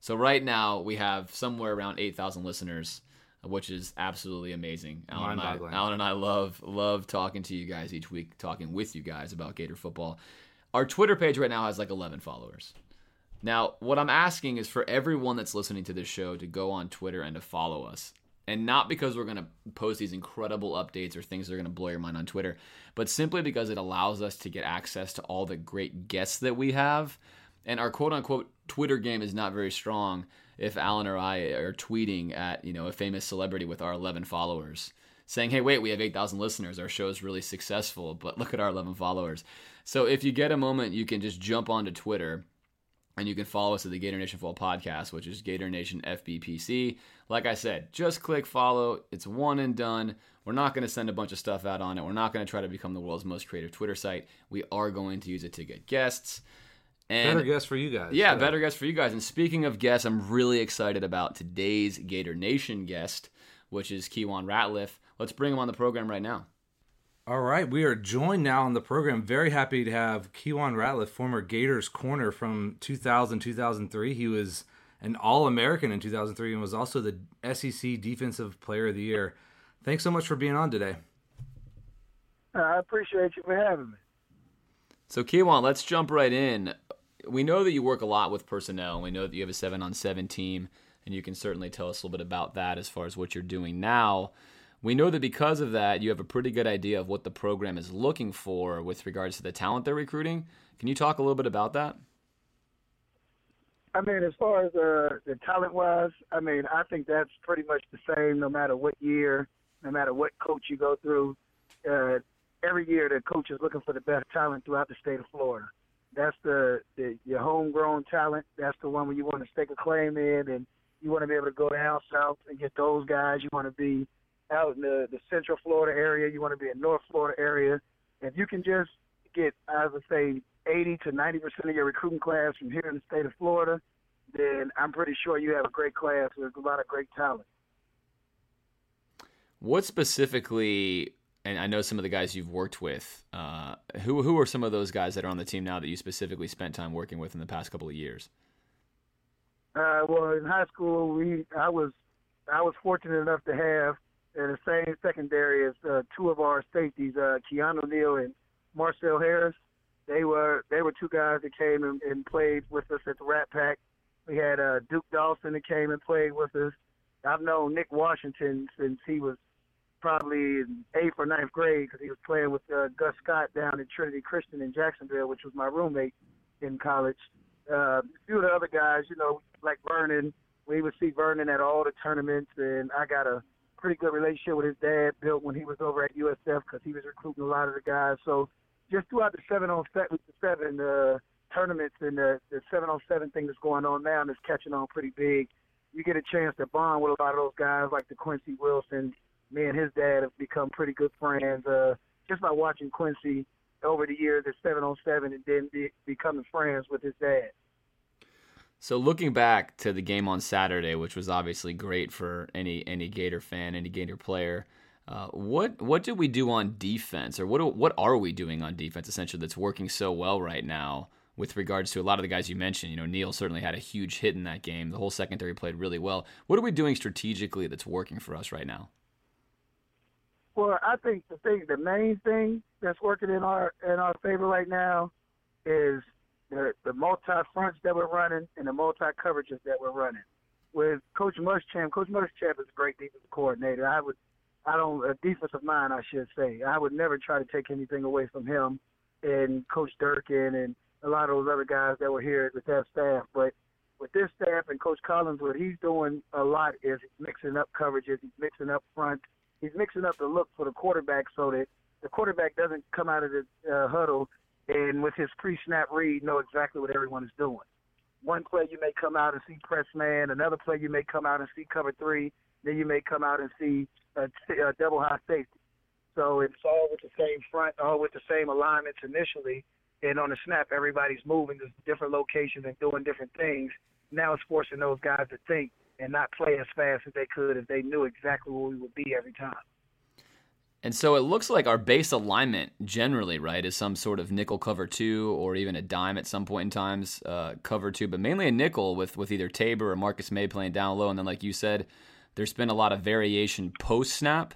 [0.00, 3.00] So right now we have somewhere around eight thousand listeners,
[3.46, 5.02] which is absolutely amazing.
[5.08, 8.72] Alan and, I, Alan and I love love talking to you guys each week, talking
[8.72, 10.18] with you guys about Gator football.
[10.72, 12.74] Our Twitter page right now has like eleven followers.
[13.42, 16.88] Now, what I'm asking is for everyone that's listening to this show to go on
[16.88, 18.14] Twitter and to follow us.
[18.46, 21.64] And not because we're going to post these incredible updates or things that are going
[21.66, 22.56] to blow your mind on Twitter,
[22.94, 26.56] but simply because it allows us to get access to all the great guests that
[26.56, 27.18] we have.
[27.66, 30.26] And our quote unquote Twitter game is not very strong
[30.58, 34.24] if Alan or I are tweeting at, you know, a famous celebrity with our 11
[34.24, 34.92] followers
[35.26, 36.78] saying, "Hey, wait, we have 8,000 listeners.
[36.78, 39.44] Our show is really successful, but look at our 11 followers."
[39.84, 42.44] So if you get a moment, you can just jump onto Twitter
[43.16, 46.00] and you can follow us at the Gator Nation Football Podcast, which is Gator Nation
[46.02, 46.98] FBPC.
[47.28, 49.02] Like I said, just click follow.
[49.12, 50.16] It's one and done.
[50.44, 52.04] We're not going to send a bunch of stuff out on it.
[52.04, 54.28] We're not going to try to become the world's most creative Twitter site.
[54.50, 56.42] We are going to use it to get guests.
[57.10, 58.12] And better guests for you guys.
[58.12, 59.12] Yeah, better guests for you guys.
[59.12, 63.28] And speaking of guests, I'm really excited about today's Gator Nation guest,
[63.68, 64.98] which is Keiwan Ratliff.
[65.18, 66.46] Let's bring him on the program right now.
[67.26, 69.22] All right, we are joined now on the program.
[69.22, 74.12] Very happy to have Keiwan Ratliff, former Gators corner from 2000 2003.
[74.12, 74.64] He was
[75.00, 77.16] an All American in 2003 and was also the
[77.54, 79.34] SEC Defensive Player of the Year.
[79.82, 80.96] Thanks so much for being on today.
[82.54, 83.96] I appreciate you for having me.
[85.08, 86.74] So, Keiwan, let's jump right in.
[87.28, 89.00] We know that you work a lot with personnel.
[89.00, 90.68] We know that you have a seven on seven team,
[91.04, 93.34] and you can certainly tell us a little bit about that as far as what
[93.34, 94.32] you're doing now.
[94.82, 97.30] We know that because of that, you have a pretty good idea of what the
[97.30, 100.46] program is looking for with regards to the talent they're recruiting.
[100.78, 101.96] Can you talk a little bit about that?
[103.94, 107.62] I mean, as far as uh, the talent wise, I mean, I think that's pretty
[107.62, 109.48] much the same no matter what year,
[109.82, 111.36] no matter what coach you go through.
[111.88, 112.18] Uh,
[112.66, 115.66] every year, the coach is looking for the best talent throughout the state of Florida.
[116.16, 118.46] That's the, the your homegrown talent.
[118.58, 120.66] That's the one where you want to stake a claim in, and
[121.00, 123.40] you want to be able to go down south and get those guys.
[123.42, 124.06] You want to be
[124.52, 126.32] out in the, the Central Florida area.
[126.32, 127.80] You want to be in North Florida area.
[128.22, 128.90] If you can just
[129.34, 132.94] get, I would say, 80 to 90 percent of your recruiting class from here in
[132.94, 133.80] the state of Florida,
[134.32, 137.46] then I'm pretty sure you have a great class with a lot of great talent.
[139.60, 141.14] What specifically?
[141.44, 143.24] And I know some of the guys you've worked with.
[143.32, 145.88] Uh, who who are some of those guys that are on the team now that
[145.88, 148.30] you specifically spent time working with in the past couple of years?
[149.74, 151.90] Uh, well, in high school, we I was
[152.52, 153.96] I was fortunate enough to have
[154.36, 158.34] in the same secondary as uh, two of our safeties, uh, Keanu Neal and
[158.74, 159.54] Marcell Harris.
[160.06, 163.24] They were they were two guys that came and, and played with us at the
[163.24, 163.78] Rat Pack.
[164.26, 166.72] We had uh, Duke Dawson that came and played with us.
[167.24, 169.36] I've known Nick Washington since he was
[170.04, 173.80] probably in eighth or ninth grade because he was playing with uh, Gus Scott down
[173.80, 176.12] at Trinity Christian in Jacksonville, which was my roommate
[176.60, 177.16] in college.
[177.72, 180.34] Uh, a few of the other guys, you know, like Vernon,
[180.66, 183.42] we would see Vernon at all the tournaments, and I got a
[183.78, 186.92] pretty good relationship with his dad built when he was over at USF because he
[186.92, 188.18] was recruiting a lot of the guys.
[188.26, 188.50] So
[188.92, 191.16] just throughout the seven on seven, seven uh,
[191.54, 194.74] tournaments and the, the seven on seven thing that's going on now and it's catching
[194.74, 195.48] on pretty big.
[195.94, 198.54] You get a chance to bond with a lot of those guys like the Quincy
[198.60, 199.14] Wilson.
[199.54, 201.94] Me and his dad have become pretty good friends uh,
[202.28, 203.46] just by watching Quincy
[203.84, 207.50] over the years at seven on seven and then be, becoming friends with his dad.
[208.80, 213.08] So looking back to the game on Saturday, which was obviously great for any any
[213.08, 214.66] Gator fan, any Gator player,
[215.06, 218.74] uh, what what did we do on defense, or what what are we doing on
[218.74, 221.08] defense essentially that's working so well right now?
[221.36, 223.74] With regards to a lot of the guys you mentioned, you know, Neal certainly had
[223.74, 224.90] a huge hit in that game.
[224.90, 226.26] The whole secondary played really well.
[226.46, 228.90] What are we doing strategically that's working for us right now?
[230.54, 234.46] Well, I think the thing, the main thing that's working in our in our favor
[234.46, 235.10] right now
[235.66, 236.02] is
[236.50, 240.22] the the multi fronts that we're running and the multi coverages that we're running.
[240.72, 243.86] With Coach Muschamp, Coach Muschamp is a great defensive coordinator.
[243.86, 244.16] I would,
[244.66, 246.62] I don't a defensive mind, I should say.
[246.66, 248.80] I would never try to take anything away from him
[249.24, 252.84] and Coach Durkin and a lot of those other guys that were here with that
[252.92, 253.24] staff.
[253.34, 253.52] But
[254.00, 258.18] with this staff and Coach Collins, what he's doing a lot is mixing up coverages,
[258.20, 259.20] he's mixing up front,
[259.64, 261.66] he's mixing up the look for the quarterback so that
[262.02, 264.28] the quarterback doesn't come out of the uh, huddle
[264.68, 267.58] and with his pre-snap read know exactly what everyone is doing.
[268.22, 271.26] One play you may come out and see press man, another play you may come
[271.26, 273.86] out and see cover three, then you may come out and see
[274.16, 275.58] a, a double high safety.
[276.14, 279.64] So it's all with the same front, all with the same alignments initially,
[280.02, 283.70] and on the snap everybody's moving to different locations and doing different things.
[284.12, 287.56] Now it's forcing those guys to think and not play as fast as they could
[287.56, 289.54] if they knew exactly where we would be every time.
[290.84, 294.58] And so it looks like our base alignment generally, right, is some sort of nickel
[294.58, 298.20] cover two or even a dime at some point in times uh, cover two, but
[298.20, 301.08] mainly a nickel with with either Tabor or Marcus Maye playing down low.
[301.08, 301.86] And then, like you said,
[302.34, 304.52] there's been a lot of variation post snap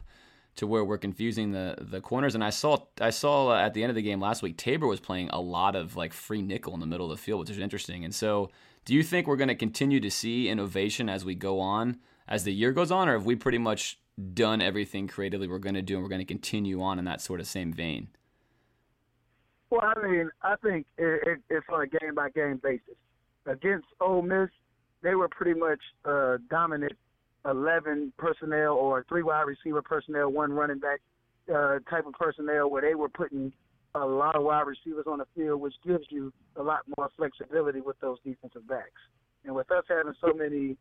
[0.56, 2.34] to where we're confusing the the corners.
[2.34, 4.86] And I saw I saw uh, at the end of the game last week, Tabor
[4.86, 7.50] was playing a lot of like free nickel in the middle of the field, which
[7.50, 8.04] is interesting.
[8.04, 8.50] And so,
[8.84, 12.44] do you think we're going to continue to see innovation as we go on, as
[12.44, 13.98] the year goes on, or have we pretty much
[14.34, 17.20] done everything creatively we're going to do, and we're going to continue on in that
[17.20, 18.08] sort of same vein?
[19.70, 22.96] Well, I mean, I think it, it, it's on a game by game basis.
[23.46, 24.48] Against Ole Miss,
[25.02, 26.94] they were pretty much uh, dominant
[27.44, 31.00] 11 personnel or three wide receiver personnel, one running back
[31.54, 33.52] uh, type of personnel where they were putting
[33.94, 37.80] a lot of wide receivers on the field, which gives you a lot more flexibility
[37.80, 39.00] with those defensive backs.
[39.44, 40.76] And with us having so many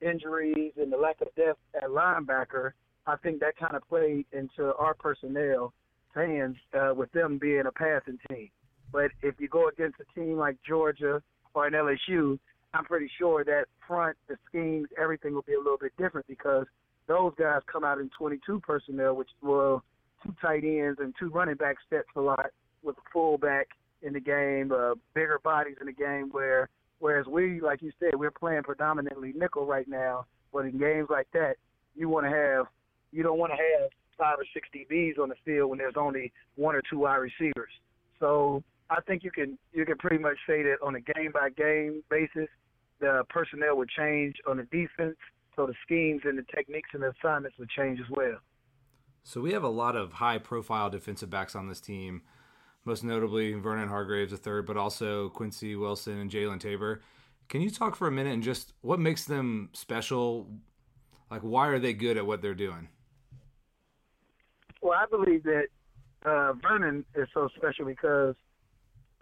[0.00, 2.72] injuries and the lack of depth at linebacker,
[3.06, 5.72] I think that kind of played into our personnel
[6.14, 8.50] hands uh, with them being a passing team.
[8.92, 11.22] But if you go against a team like Georgia
[11.54, 12.38] or an LSU,
[12.74, 16.66] I'm pretty sure that front, the schemes, everything will be a little bit different because
[17.06, 19.82] those guys come out in 22 personnel, which will
[20.28, 22.46] two tight ends and two running back sets a lot
[22.82, 23.68] with a fullback
[24.02, 26.28] in the game, uh, bigger bodies in the game.
[26.30, 26.68] Where
[26.98, 30.26] whereas we, like you said, we're playing predominantly nickel right now.
[30.52, 31.54] But in games like that,
[31.94, 32.66] you want to have
[33.12, 36.32] you don't want to have five or six DBs on the field when there's only
[36.56, 37.70] one or two wide receivers.
[38.20, 41.50] So I think you can you can pretty much say that on a game by
[41.50, 42.48] game basis,
[43.00, 45.16] the personnel would change on the defense,
[45.56, 48.38] so the schemes and the techniques and the assignments would change as well.
[49.22, 52.22] So we have a lot of high profile defensive backs on this team,
[52.84, 57.02] most notably Vernon Hargreaves, a third, but also Quincy Wilson and Jalen Tabor.
[57.48, 60.48] Can you talk for a minute and just what makes them special?
[61.30, 62.88] Like, why are they good at what they're doing?
[64.80, 65.66] Well, I believe that
[66.24, 68.34] uh, Vernon is so special because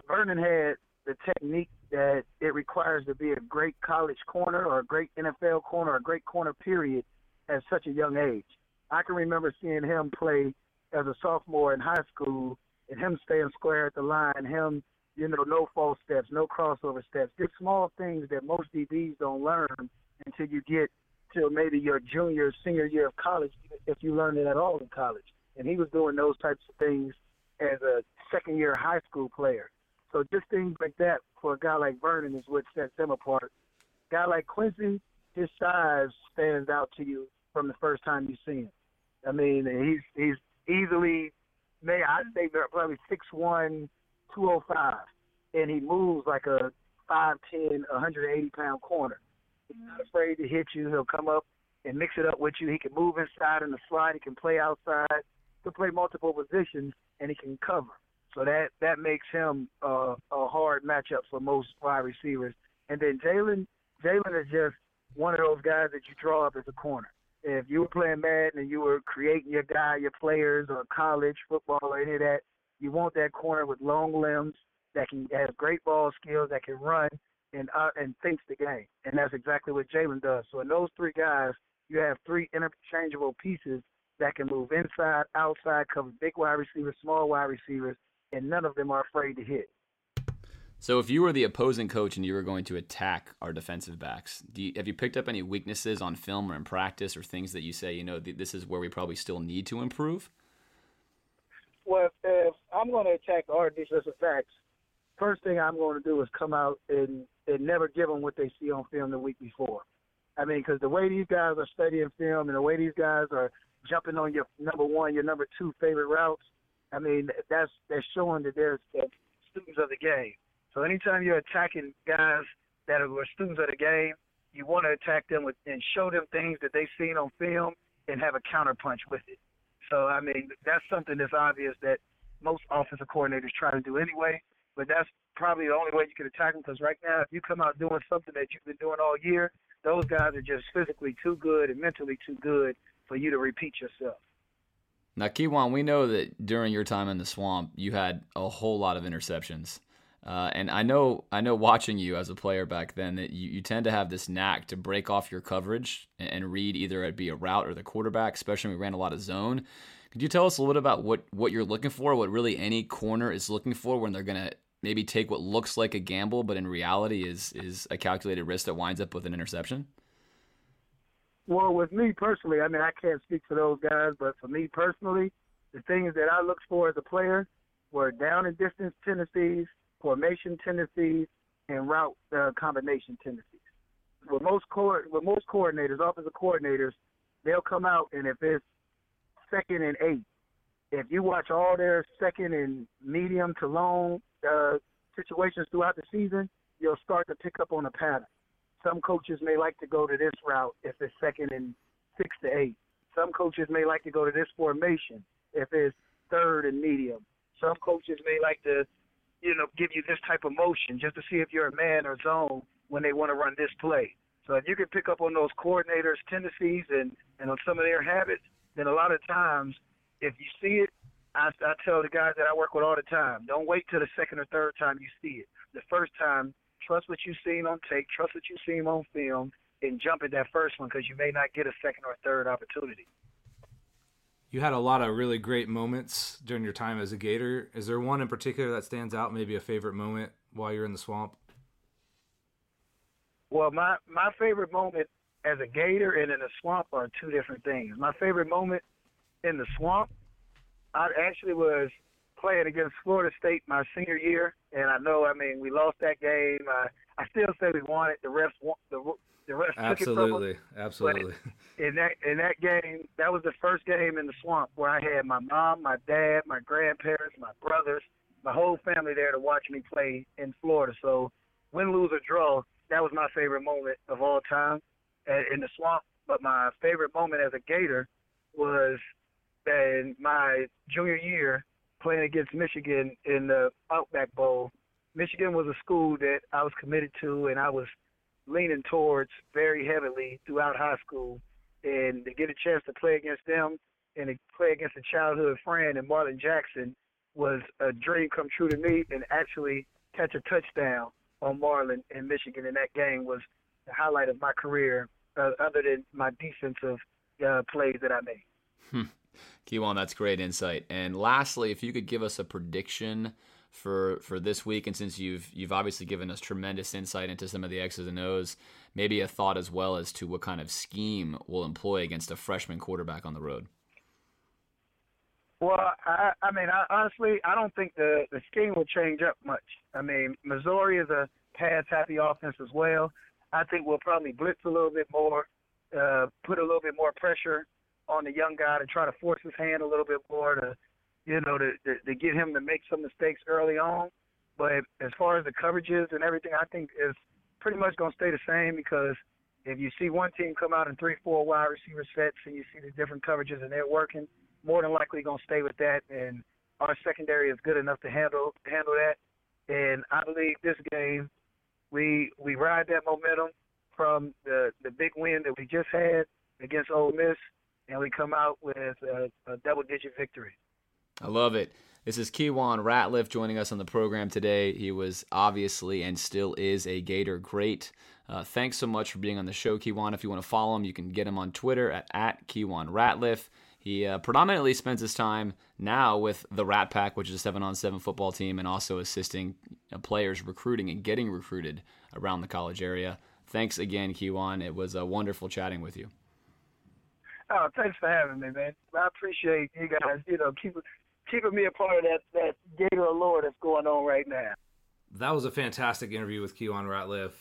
[0.07, 0.75] Vernon had
[1.07, 5.63] the technique that it requires to be a great college corner or a great NFL
[5.63, 7.05] corner or a great corner period
[7.49, 8.45] at such a young age.
[8.91, 10.55] I can remember seeing him play
[10.93, 12.59] as a sophomore in high school
[12.91, 14.83] and him staying square at the line, him,
[15.17, 19.43] you know, no false steps, no crossover steps, just small things that most DBs don't
[19.43, 19.91] learn
[20.25, 20.91] until you get
[21.35, 23.53] to maybe your junior, senior year of college,
[23.87, 25.25] if you learn it at all in college.
[25.57, 27.13] And he was doing those types of things
[27.61, 29.71] as a second year high school player.
[30.13, 33.51] So just things like that for a guy like Vernon is what sets him apart.
[34.11, 35.01] Guy like Quincy,
[35.35, 37.27] his size stands out to you
[37.57, 38.71] from the first time you see him.
[39.27, 40.37] I mean, he's he's
[40.69, 41.33] easily,
[41.83, 43.89] may I'd say probably six one,
[44.35, 45.07] two oh five,
[45.55, 46.71] and he moves like a
[47.09, 49.21] five ten, one hundred eighty pound corner.
[49.69, 50.89] He's not afraid to hit you.
[50.89, 51.47] He'll come up
[51.87, 52.69] and mix it up with you.
[52.69, 54.13] He can move inside in the slide.
[54.13, 55.07] He can play outside.
[55.15, 57.95] He can play multiple positions, and he can cover.
[58.35, 62.53] So that that makes him uh, a hard matchup for most wide receivers.
[62.91, 63.67] And then Jalen,
[64.05, 64.75] Jalen is just
[65.15, 67.09] one of those guys that you draw up as a corner.
[67.49, 71.37] If you were playing Madden and you were creating your guy, your players, or college
[71.49, 72.41] football or any of that,
[72.81, 74.55] you want that corner with long limbs
[74.97, 77.09] that can have great ball skills, that can run
[77.53, 78.87] and uh, and thinks the game.
[79.05, 80.45] And that's exactly what Jalen does.
[80.51, 81.53] So in those three guys,
[81.89, 83.81] you have three interchangeable pieces
[84.19, 87.97] that can move inside, outside, cover big wide receivers, small wide receivers,
[88.33, 89.69] and none of them are afraid to hit.
[90.87, 93.99] So, if you were the opposing coach and you were going to attack our defensive
[93.99, 97.53] backs, you, have you picked up any weaknesses on film or in practice, or things
[97.55, 100.31] that you say, you know, th- this is where we probably still need to improve?
[101.87, 104.47] Well, if I'm going to attack our defensive backs,
[105.19, 108.37] first thing I'm going to do is come out and, and never give them what
[108.37, 109.81] they see on film the week before.
[110.39, 113.27] I mean, because the way these guys are studying film and the way these guys
[113.33, 113.51] are
[113.91, 116.45] jumping on your number one, your number two favorite routes,
[116.93, 118.79] I mean, that's that's showing that they're,
[119.51, 120.35] students of the game.
[120.77, 122.45] So anytime you're attacking guys
[122.87, 124.13] that are students of the game,
[124.53, 127.73] you want to attack them with and show them things that they've seen on film
[128.09, 129.39] and have a counterpunch with it.
[129.91, 131.99] So I mean, that's something that's obvious that
[132.43, 134.43] most offensive coordinators try to do anyway.
[134.77, 137.41] But that's probably the only way you can attack them because right now, if you
[137.41, 139.53] come out doing something that you've been doing all year,
[139.83, 142.77] those guys are just physically too good and mentally too good
[143.09, 144.19] for you to repeat yourself.
[145.19, 148.79] Now, Keiwan, we know that during your time in the swamp, you had a whole
[148.79, 149.81] lot of interceptions.
[150.27, 153.49] Uh, and I know, I know, watching you as a player back then, that you,
[153.49, 157.05] you tend to have this knack to break off your coverage and, and read either
[157.05, 158.35] it be a route or the quarterback.
[158.35, 159.65] Especially when we ran a lot of zone.
[160.11, 162.15] Could you tell us a little bit about what what you're looking for?
[162.17, 164.51] What really any corner is looking for when they're to
[164.83, 168.67] maybe take what looks like a gamble, but in reality is is a calculated risk
[168.67, 169.87] that winds up with an interception?
[171.47, 174.69] Well, with me personally, I mean, I can't speak for those guys, but for me
[174.73, 175.33] personally,
[175.73, 177.47] the things that I looked for as a player
[177.93, 179.67] were down and distance tendencies,
[180.01, 181.27] formation tendencies,
[181.69, 183.61] and route uh, combination tendencies.
[184.31, 186.93] With most co- with most coordinators, offensive coordinators,
[187.45, 188.65] they'll come out and if it's
[189.51, 190.23] second and eight,
[190.93, 194.75] if you watch all their second and medium to long uh,
[195.15, 196.49] situations throughout the season,
[196.81, 198.27] you'll start to pick up on a pattern.
[198.85, 201.75] Some coaches may like to go to this route if it's second and
[202.17, 202.75] six to eight.
[203.15, 205.25] Some coaches may like to go to this formation
[205.55, 205.97] if it's
[206.31, 207.25] third and medium.
[207.61, 208.85] Some coaches may like to,
[209.43, 212.07] you know, give you this type of motion just to see if you're a man
[212.07, 214.15] or zone when they want to run this play.
[214.47, 217.85] So if you can pick up on those coordinators' tendencies and, and on some of
[217.85, 218.43] their habits,
[218.77, 219.75] then a lot of times,
[220.21, 220.91] if you see it,
[221.35, 224.01] I, I tell the guys that I work with all the time, don't wait till
[224.01, 225.49] the second or third time you see it.
[225.75, 226.55] The first time
[226.87, 228.07] Trust what you've seen on tape.
[228.15, 229.51] Trust what you've seen on film,
[229.83, 232.47] and jump at that first one because you may not get a second or third
[232.47, 233.07] opportunity.
[234.51, 237.69] You had a lot of really great moments during your time as a Gator.
[237.75, 239.35] Is there one in particular that stands out?
[239.35, 241.37] Maybe a favorite moment while you're in the swamp?
[243.51, 245.09] Well, my my favorite moment
[245.45, 247.97] as a Gator and in the swamp are two different things.
[247.97, 248.83] My favorite moment
[249.45, 250.11] in the swamp,
[250.95, 251.91] I actually was
[252.41, 256.21] playing against Florida State my senior year, and I know, I mean, we lost that
[256.21, 256.67] game.
[256.69, 256.87] Uh,
[257.19, 258.19] I still say we won it.
[258.23, 258.53] The refs,
[258.91, 259.03] the
[259.47, 260.85] the refs absolutely, took it from us.
[260.85, 261.35] Absolutely,
[261.79, 265.01] in that in that game, that was the first game in the swamp where I
[265.01, 268.03] had my mom, my dad, my grandparents, my brothers,
[268.45, 270.93] my whole family there to watch me play in Florida.
[271.03, 271.31] So,
[271.73, 274.81] win, lose or draw, that was my favorite moment of all time
[275.27, 276.03] in the swamp.
[276.27, 278.09] But my favorite moment as a Gator
[278.55, 278.99] was
[279.65, 281.65] that in my junior year
[282.07, 284.71] playing against Michigan in the Outback Bowl.
[285.17, 287.87] Michigan was a school that I was committed to and I was
[288.47, 291.41] leaning towards very heavily throughout high school.
[291.83, 293.77] And to get a chance to play against them
[294.17, 296.95] and to play against a childhood friend and Marlin Jackson
[297.35, 299.85] was a dream come true to me and actually
[300.15, 301.09] catch a touchdown
[301.43, 303.41] on Marlin in Michigan in that game was
[303.89, 306.99] the highlight of my career uh, other than my defensive
[307.45, 308.45] uh, plays that I made.
[308.93, 309.11] Hmm.
[309.67, 310.85] Keiwan, that's great insight.
[310.89, 313.33] And lastly, if you could give us a prediction
[313.71, 317.65] for for this week, and since you've you've obviously given us tremendous insight into some
[317.65, 318.57] of the X's and O's,
[318.95, 322.37] maybe a thought as well as to what kind of scheme we'll employ against a
[322.37, 323.67] freshman quarterback on the road.
[325.61, 329.37] Well, I, I mean, I, honestly, I don't think the the scheme will change up
[329.45, 329.65] much.
[329.95, 333.11] I mean, Missouri is a pass-happy offense as well.
[333.53, 335.47] I think we'll probably blitz a little bit more,
[335.99, 337.67] uh, put a little bit more pressure
[338.09, 340.77] on the young guy to try to force his hand a little bit more to,
[341.25, 344.09] you know, to, to, to get him to make some mistakes early on.
[344.59, 347.15] But as far as the coverages and everything, I think is
[347.61, 349.17] pretty much going to stay the same because
[349.65, 352.63] if you see one team come out in three, four wide receiver sets and you
[352.73, 354.27] see the different coverages and they're working,
[354.65, 356.01] more than likely going to stay with that.
[356.09, 356.43] And
[356.81, 359.17] our secondary is good enough to handle handle that.
[359.69, 361.29] And I believe this game,
[361.91, 363.49] we we ride that momentum
[363.97, 366.27] from the the big win that we just had
[366.63, 367.37] against Ole Miss,
[367.89, 370.53] and we come out with a, a double digit victory.
[371.21, 371.73] I love it.
[372.05, 374.73] This is Keiwan Ratliff joining us on the program today.
[374.73, 377.91] He was obviously and still is a Gator great.
[378.29, 380.15] Uh, thanks so much for being on the show, Keiwan.
[380.15, 382.89] If you want to follow him, you can get him on Twitter at, at Keiwan
[382.89, 383.49] Ratliff.
[383.79, 387.63] He uh, predominantly spends his time now with the Rat Pack, which is a seven
[387.63, 389.55] on seven football team, and also assisting
[389.93, 391.83] uh, players recruiting and getting recruited
[392.15, 393.19] around the college area.
[393.47, 394.65] Thanks again, Keiwan.
[394.65, 396.11] It was uh, wonderful chatting with you.
[397.51, 398.73] Oh, thanks for having me, man.
[398.95, 400.19] I appreciate you guys.
[400.27, 400.77] You know, keep
[401.31, 404.53] keeping me a part of that that Gator allure that's going on right now.
[405.13, 407.33] That was a fantastic interview with Keiwan Ratliff.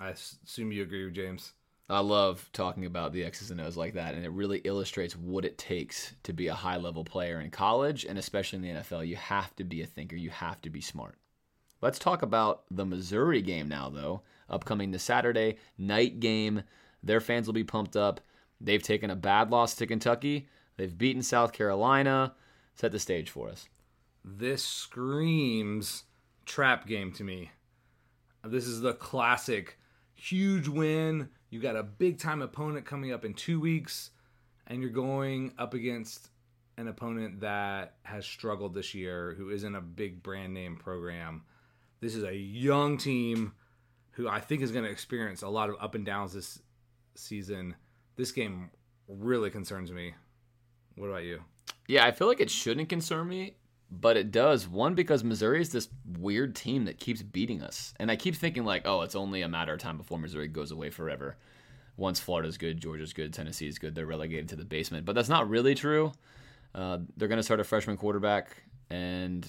[0.00, 1.52] I assume you agree, James.
[1.88, 5.44] I love talking about the X's and O's like that, and it really illustrates what
[5.44, 9.06] it takes to be a high level player in college and especially in the NFL.
[9.06, 11.16] You have to be a thinker, you have to be smart.
[11.82, 14.22] Let's talk about the Missouri game now, though.
[14.48, 16.62] Upcoming this Saturday, night game.
[17.02, 18.22] Their fans will be pumped up.
[18.60, 22.34] They've taken a bad loss to Kentucky, they've beaten South Carolina.
[22.76, 23.68] Set the stage for us.
[24.24, 26.04] This screams
[26.44, 27.52] trap game to me.
[28.42, 29.78] This is the classic
[30.14, 31.28] huge win.
[31.50, 34.10] You got a big time opponent coming up in two weeks,
[34.66, 36.30] and you're going up against
[36.76, 41.42] an opponent that has struggled this year, who isn't a big brand name program.
[42.00, 43.52] This is a young team
[44.12, 46.60] who I think is going to experience a lot of up and downs this
[47.14, 47.76] season.
[48.16, 48.70] This game
[49.08, 50.14] really concerns me.
[50.96, 51.42] What about you?
[51.88, 53.56] Yeah, I feel like it shouldn't concern me,
[53.90, 54.68] but it does.
[54.68, 55.88] One because Missouri is this
[56.18, 59.48] weird team that keeps beating us, and I keep thinking like, oh, it's only a
[59.48, 61.36] matter of time before Missouri goes away forever.
[61.96, 65.04] Once Florida's good, Georgia's good, Tennessee's good, they're relegated to the basement.
[65.04, 66.12] But that's not really true.
[66.74, 69.46] Uh, they're going to start a freshman quarterback, and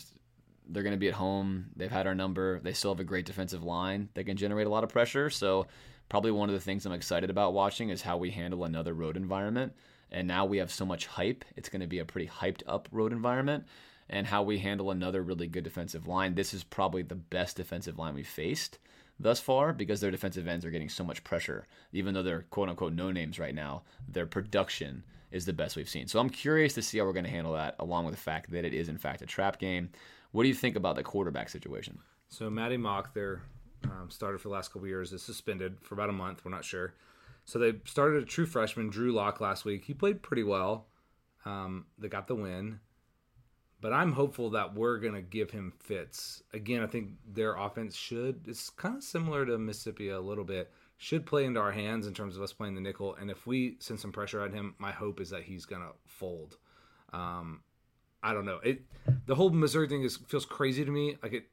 [0.67, 1.67] they're going to be at home.
[1.75, 2.59] They've had our number.
[2.59, 4.09] They still have a great defensive line.
[4.13, 5.29] They can generate a lot of pressure.
[5.29, 5.67] So,
[6.09, 9.17] probably one of the things I'm excited about watching is how we handle another road
[9.17, 9.73] environment.
[10.11, 11.43] And now we have so much hype.
[11.55, 13.65] It's going to be a pretty hyped up road environment.
[14.07, 16.35] And how we handle another really good defensive line.
[16.35, 18.77] This is probably the best defensive line we've faced
[19.19, 21.65] thus far because their defensive ends are getting so much pressure.
[21.91, 25.89] Even though they're quote unquote no names right now, their production is the best we've
[25.89, 26.07] seen.
[26.07, 28.51] So I'm curious to see how we're going to handle that, along with the fact
[28.51, 29.89] that it is in fact a trap game.
[30.31, 31.99] What do you think about the quarterback situation?
[32.29, 33.41] So Maty Mauk, their
[33.91, 36.43] um, starter for the last couple years, is suspended for about a month.
[36.43, 36.93] We're not sure.
[37.45, 39.85] So they started a true freshman, Drew Lock, last week.
[39.85, 40.87] He played pretty well.
[41.45, 42.79] Um, they got the win.
[43.81, 46.41] But I'm hopeful that we're going to give him fits.
[46.53, 50.71] Again, I think their offense should, it's kind of similar to Mississippi a little bit,
[50.97, 53.15] should play into our hands in terms of us playing the nickel.
[53.15, 55.91] And if we send some pressure at him, my hope is that he's going to
[56.05, 56.57] fold.
[57.13, 57.61] Um,
[58.23, 58.59] I don't know.
[58.63, 58.81] It
[59.27, 61.17] the whole Missouri thing is feels crazy to me.
[61.21, 61.45] Like it,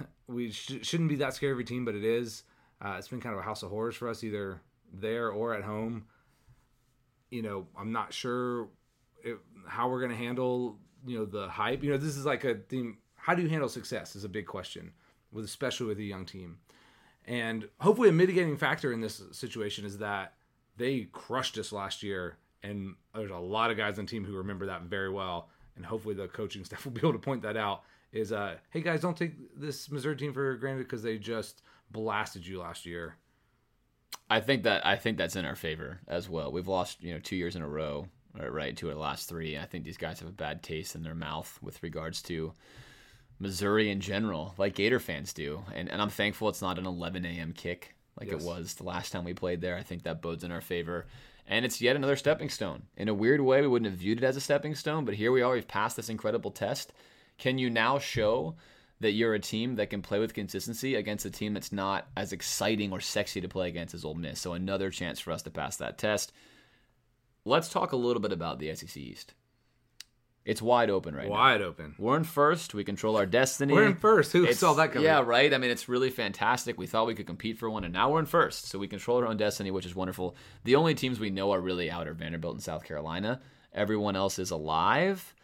[0.26, 2.44] we sh- shouldn't be that scared of a team, but it is.
[2.80, 4.60] Uh, it's been kind of a house of horrors for us, either
[4.92, 6.04] there or at home.
[7.30, 8.68] You know, I'm not sure
[9.22, 11.82] it, how we're going to handle you know the hype.
[11.82, 12.98] You know, this is like a theme.
[13.14, 14.16] How do you handle success?
[14.16, 14.92] Is a big question,
[15.32, 16.58] with especially with a young team.
[17.24, 20.34] And hopefully, a mitigating factor in this situation is that
[20.76, 24.36] they crushed us last year, and there's a lot of guys on the team who
[24.36, 27.56] remember that very well and hopefully the coaching staff will be able to point that
[27.56, 27.82] out.
[28.12, 32.46] Is uh, hey guys, don't take this Missouri team for granted because they just blasted
[32.46, 33.16] you last year.
[34.28, 36.52] I think that I think that's in our favor as well.
[36.52, 38.08] We've lost you know two years in a row,
[38.38, 38.76] right?
[38.76, 39.56] Two of the last three.
[39.56, 42.52] I think these guys have a bad taste in their mouth with regards to
[43.38, 45.64] Missouri in general, like Gator fans do.
[45.74, 47.52] And and I'm thankful it's not an 11 a.m.
[47.52, 48.42] kick like yes.
[48.42, 49.76] it was the last time we played there.
[49.76, 51.06] I think that bodes in our favor.
[51.46, 52.82] And it's yet another stepping stone.
[52.96, 55.32] In a weird way, we wouldn't have viewed it as a stepping stone, but here
[55.32, 55.54] we are.
[55.54, 56.92] We've passed this incredible test.
[57.42, 58.54] Can you now show
[59.00, 62.32] that you're a team that can play with consistency against a team that's not as
[62.32, 64.38] exciting or sexy to play against as Ole Miss?
[64.38, 66.32] So another chance for us to pass that test.
[67.44, 69.34] Let's talk a little bit about the SEC East.
[70.44, 71.42] It's wide open right wide now.
[71.42, 71.96] Wide open.
[71.98, 72.74] We're in first.
[72.74, 73.72] We control our destiny.
[73.72, 74.30] We're in first.
[74.30, 75.06] Who it's, saw that coming?
[75.06, 75.52] Yeah, right.
[75.52, 76.78] I mean, it's really fantastic.
[76.78, 78.68] We thought we could compete for one, and now we're in first.
[78.68, 80.36] So we control our own destiny, which is wonderful.
[80.62, 83.40] The only teams we know are really out are Vanderbilt and South Carolina.
[83.74, 85.34] Everyone else is alive.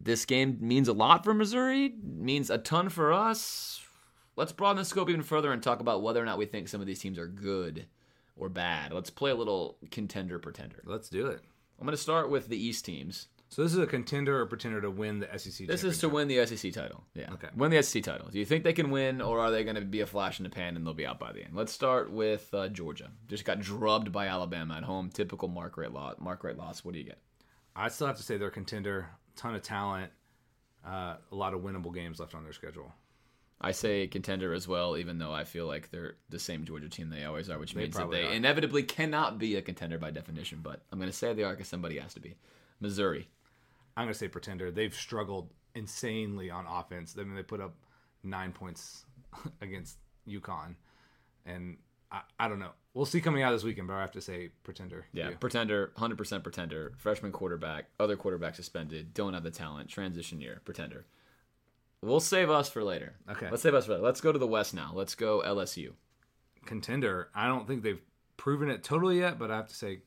[0.00, 1.94] This game means a lot for Missouri.
[2.02, 3.80] Means a ton for us.
[4.36, 6.80] Let's broaden the scope even further and talk about whether or not we think some
[6.80, 7.86] of these teams are good
[8.36, 8.92] or bad.
[8.92, 10.82] Let's play a little contender pretender.
[10.84, 11.40] Let's do it.
[11.78, 13.28] I'm going to start with the East teams.
[13.48, 15.68] So this is a contender or pretender to win the SEC.
[15.68, 17.04] This is to win the SEC title.
[17.14, 17.32] Yeah.
[17.32, 17.48] Okay.
[17.56, 18.28] Win the SEC title.
[18.28, 20.44] Do you think they can win, or are they going to be a flash in
[20.44, 21.54] the pan and they'll be out by the end?
[21.54, 23.10] Let's start with uh, Georgia.
[23.28, 25.10] Just got drubbed by Alabama at home.
[25.10, 26.16] Typical Mark Richt loss.
[26.18, 26.84] Mark Richt loss.
[26.84, 27.20] What do you get?
[27.76, 29.10] I still have to say they're a contender.
[29.36, 30.10] Ton of talent.
[30.86, 32.92] Uh, a lot of winnable games left on their schedule.
[33.60, 37.08] I say contender as well, even though I feel like they're the same Georgia team
[37.08, 38.32] they always are, which they means that they are.
[38.32, 40.60] inevitably cannot be a contender by definition.
[40.62, 42.36] But I'm going to say they are because somebody has to be.
[42.80, 43.28] Missouri.
[43.96, 44.70] I'm going to say pretender.
[44.70, 47.16] They've struggled insanely on offense.
[47.18, 47.74] I mean, they put up
[48.22, 49.06] nine points
[49.62, 49.96] against
[50.28, 50.74] UConn,
[51.46, 51.78] and
[52.16, 52.72] I, I don't know.
[52.94, 55.06] We'll see coming out this weekend, but I have to say pretender.
[55.12, 56.92] Yeah, pretender, 100% pretender.
[56.96, 61.04] Freshman quarterback, other quarterback suspended, don't have the talent, transition year, pretender.
[62.00, 63.14] We'll save us for later.
[63.30, 63.48] Okay.
[63.50, 64.04] Let's save us for later.
[64.04, 64.92] Let's go to the West now.
[64.94, 65.92] Let's go LSU.
[66.64, 67.28] Contender.
[67.34, 68.00] I don't think they've
[68.36, 70.00] proven it totally yet, but I have to say,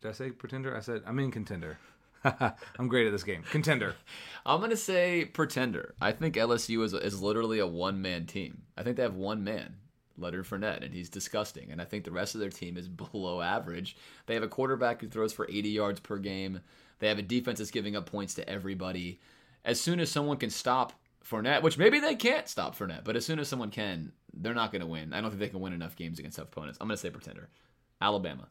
[0.00, 0.76] did I say pretender?
[0.76, 1.78] I said I mean contender.
[2.24, 3.42] I'm great at this game.
[3.50, 3.94] Contender.
[4.46, 5.94] I'm gonna say pretender.
[6.00, 8.62] I think LSU is is literally a one man team.
[8.76, 9.76] I think they have one man.
[10.18, 11.70] Leonard Fournette, and he's disgusting.
[11.70, 13.96] And I think the rest of their team is below average.
[14.26, 16.60] They have a quarterback who throws for 80 yards per game.
[16.98, 19.20] They have a defense that's giving up points to everybody.
[19.64, 20.92] As soon as someone can stop
[21.24, 24.72] Fournette, which maybe they can't stop Fournette, but as soon as someone can, they're not
[24.72, 25.12] going to win.
[25.12, 26.78] I don't think they can win enough games against tough opponents.
[26.80, 27.48] I'm going to say pretender.
[28.00, 28.48] Alabama.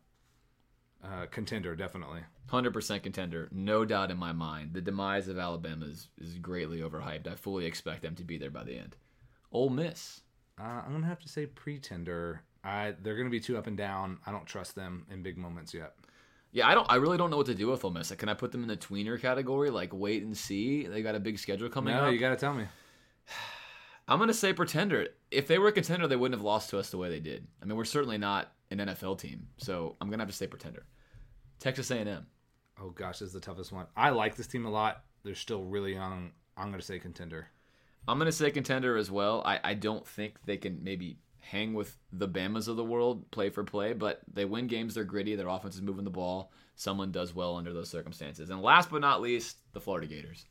[1.04, 2.22] Uh, contender, definitely.
[2.50, 3.50] 100% contender.
[3.52, 4.74] No doubt in my mind.
[4.74, 7.28] The demise of Alabama is, is greatly overhyped.
[7.28, 8.96] I fully expect them to be there by the end.
[9.52, 10.22] Ole Miss.
[10.60, 12.42] Uh, I'm gonna have to say pretender.
[12.64, 14.20] I they're gonna be too up and down.
[14.26, 15.94] I don't trust them in big moments yet.
[16.52, 16.90] Yeah, I don't.
[16.90, 18.10] I really don't know what to do with Ole Miss.
[18.10, 19.70] Like, can I put them in the tweener category?
[19.70, 20.88] Like, wait and see.
[20.88, 22.14] They got a big schedule coming no, up.
[22.14, 22.66] you gotta tell me.
[24.08, 25.10] I'm gonna say pretender.
[25.30, 27.46] If they were a contender, they wouldn't have lost to us the way they did.
[27.62, 30.86] I mean, we're certainly not an NFL team, so I'm gonna have to say pretender.
[31.60, 32.26] Texas A&M.
[32.82, 33.88] Oh gosh, this is the toughest one.
[33.96, 35.04] I like this team a lot.
[35.24, 36.32] They're still really young.
[36.56, 37.50] I'm gonna say contender.
[38.08, 39.42] I'm gonna say contender as well.
[39.46, 43.50] I, I don't think they can maybe hang with the Bamas of the world play
[43.50, 44.96] for play, but they win games.
[44.96, 45.36] They're gritty.
[45.36, 46.52] Their offense is moving the ball.
[46.76, 48.50] Someone does well under those circumstances.
[48.50, 50.46] And last but not least, the Florida Gators.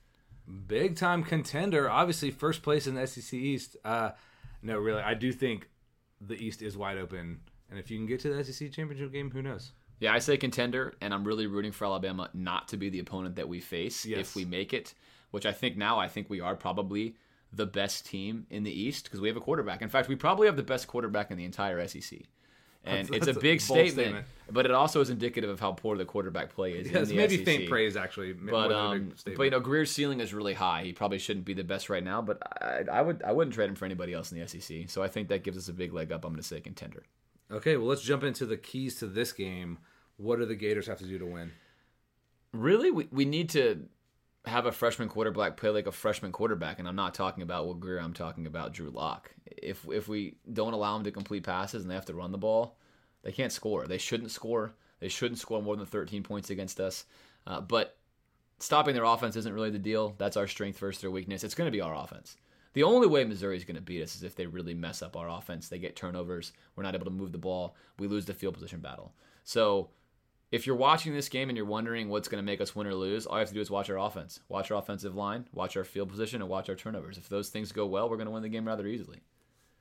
[0.67, 1.91] Big time contender.
[1.91, 3.77] Obviously, first place in the SEC East.
[3.85, 4.11] Uh,
[4.63, 5.69] no, really, I do think
[6.21, 7.41] the East is wide open.
[7.69, 9.73] And if you can get to the SEC championship game, who knows?
[9.99, 13.37] Yeah, I say contender, and I'm really rooting for Alabama not to be the opponent
[13.37, 14.21] that we face Yes.
[14.21, 14.95] if we make it,
[15.31, 17.17] which I think now I think we are probably
[17.53, 19.83] the best team in the East because we have a quarterback.
[19.83, 22.21] In fact, we probably have the best quarterback in the entire SEC.
[22.85, 24.27] And That's- it's that's a a big bold statement, statement.
[24.53, 26.89] but it also is indicative of how poor the quarterback play is.
[26.89, 27.45] Yes, in the maybe SEC.
[27.45, 28.33] faint praise actually.
[28.33, 30.85] But um, but you know, Grier's ceiling is really high.
[30.85, 33.69] He probably shouldn't be the best right now, but I, I would I wouldn't trade
[33.69, 34.89] him for anybody else in the SEC.
[34.89, 36.25] So I think that gives us a big leg up.
[36.25, 37.03] I'm going to say contender.
[37.51, 39.79] Okay, well, let's jump into the keys to this game.
[40.17, 41.53] What do the Gators have to do to win?
[42.53, 43.87] Really, we, we need to
[44.47, 47.75] have a freshman quarterback play like a freshman quarterback, and I'm not talking about Will
[47.75, 47.99] Grier.
[47.99, 49.35] I'm talking about Drew Lock.
[49.47, 52.39] If if we don't allow them to complete passes and they have to run the
[52.39, 52.77] ball,
[53.23, 53.87] they can't score.
[53.87, 54.73] They shouldn't score.
[55.01, 57.05] They shouldn't score more than 13 points against us.
[57.47, 57.97] Uh, but
[58.59, 60.15] stopping their offense isn't really the deal.
[60.17, 61.45] That's our strength versus their weakness.
[61.45, 62.37] It's going to be our offense.
[62.73, 65.17] The only way Missouri is going to beat us is if they really mess up
[65.17, 65.69] our offense.
[65.69, 66.53] They get turnovers.
[66.75, 67.75] We're not able to move the ball.
[67.99, 69.13] We lose the field position battle.
[69.45, 69.91] So
[70.53, 72.95] if you're watching this game and you're wondering what's going to make us win or
[72.95, 75.77] lose, all you have to do is watch our offense, watch our offensive line, watch
[75.77, 77.19] our field position, and watch our turnovers.
[77.19, 79.23] If those things go well, we're going to win the game rather easily.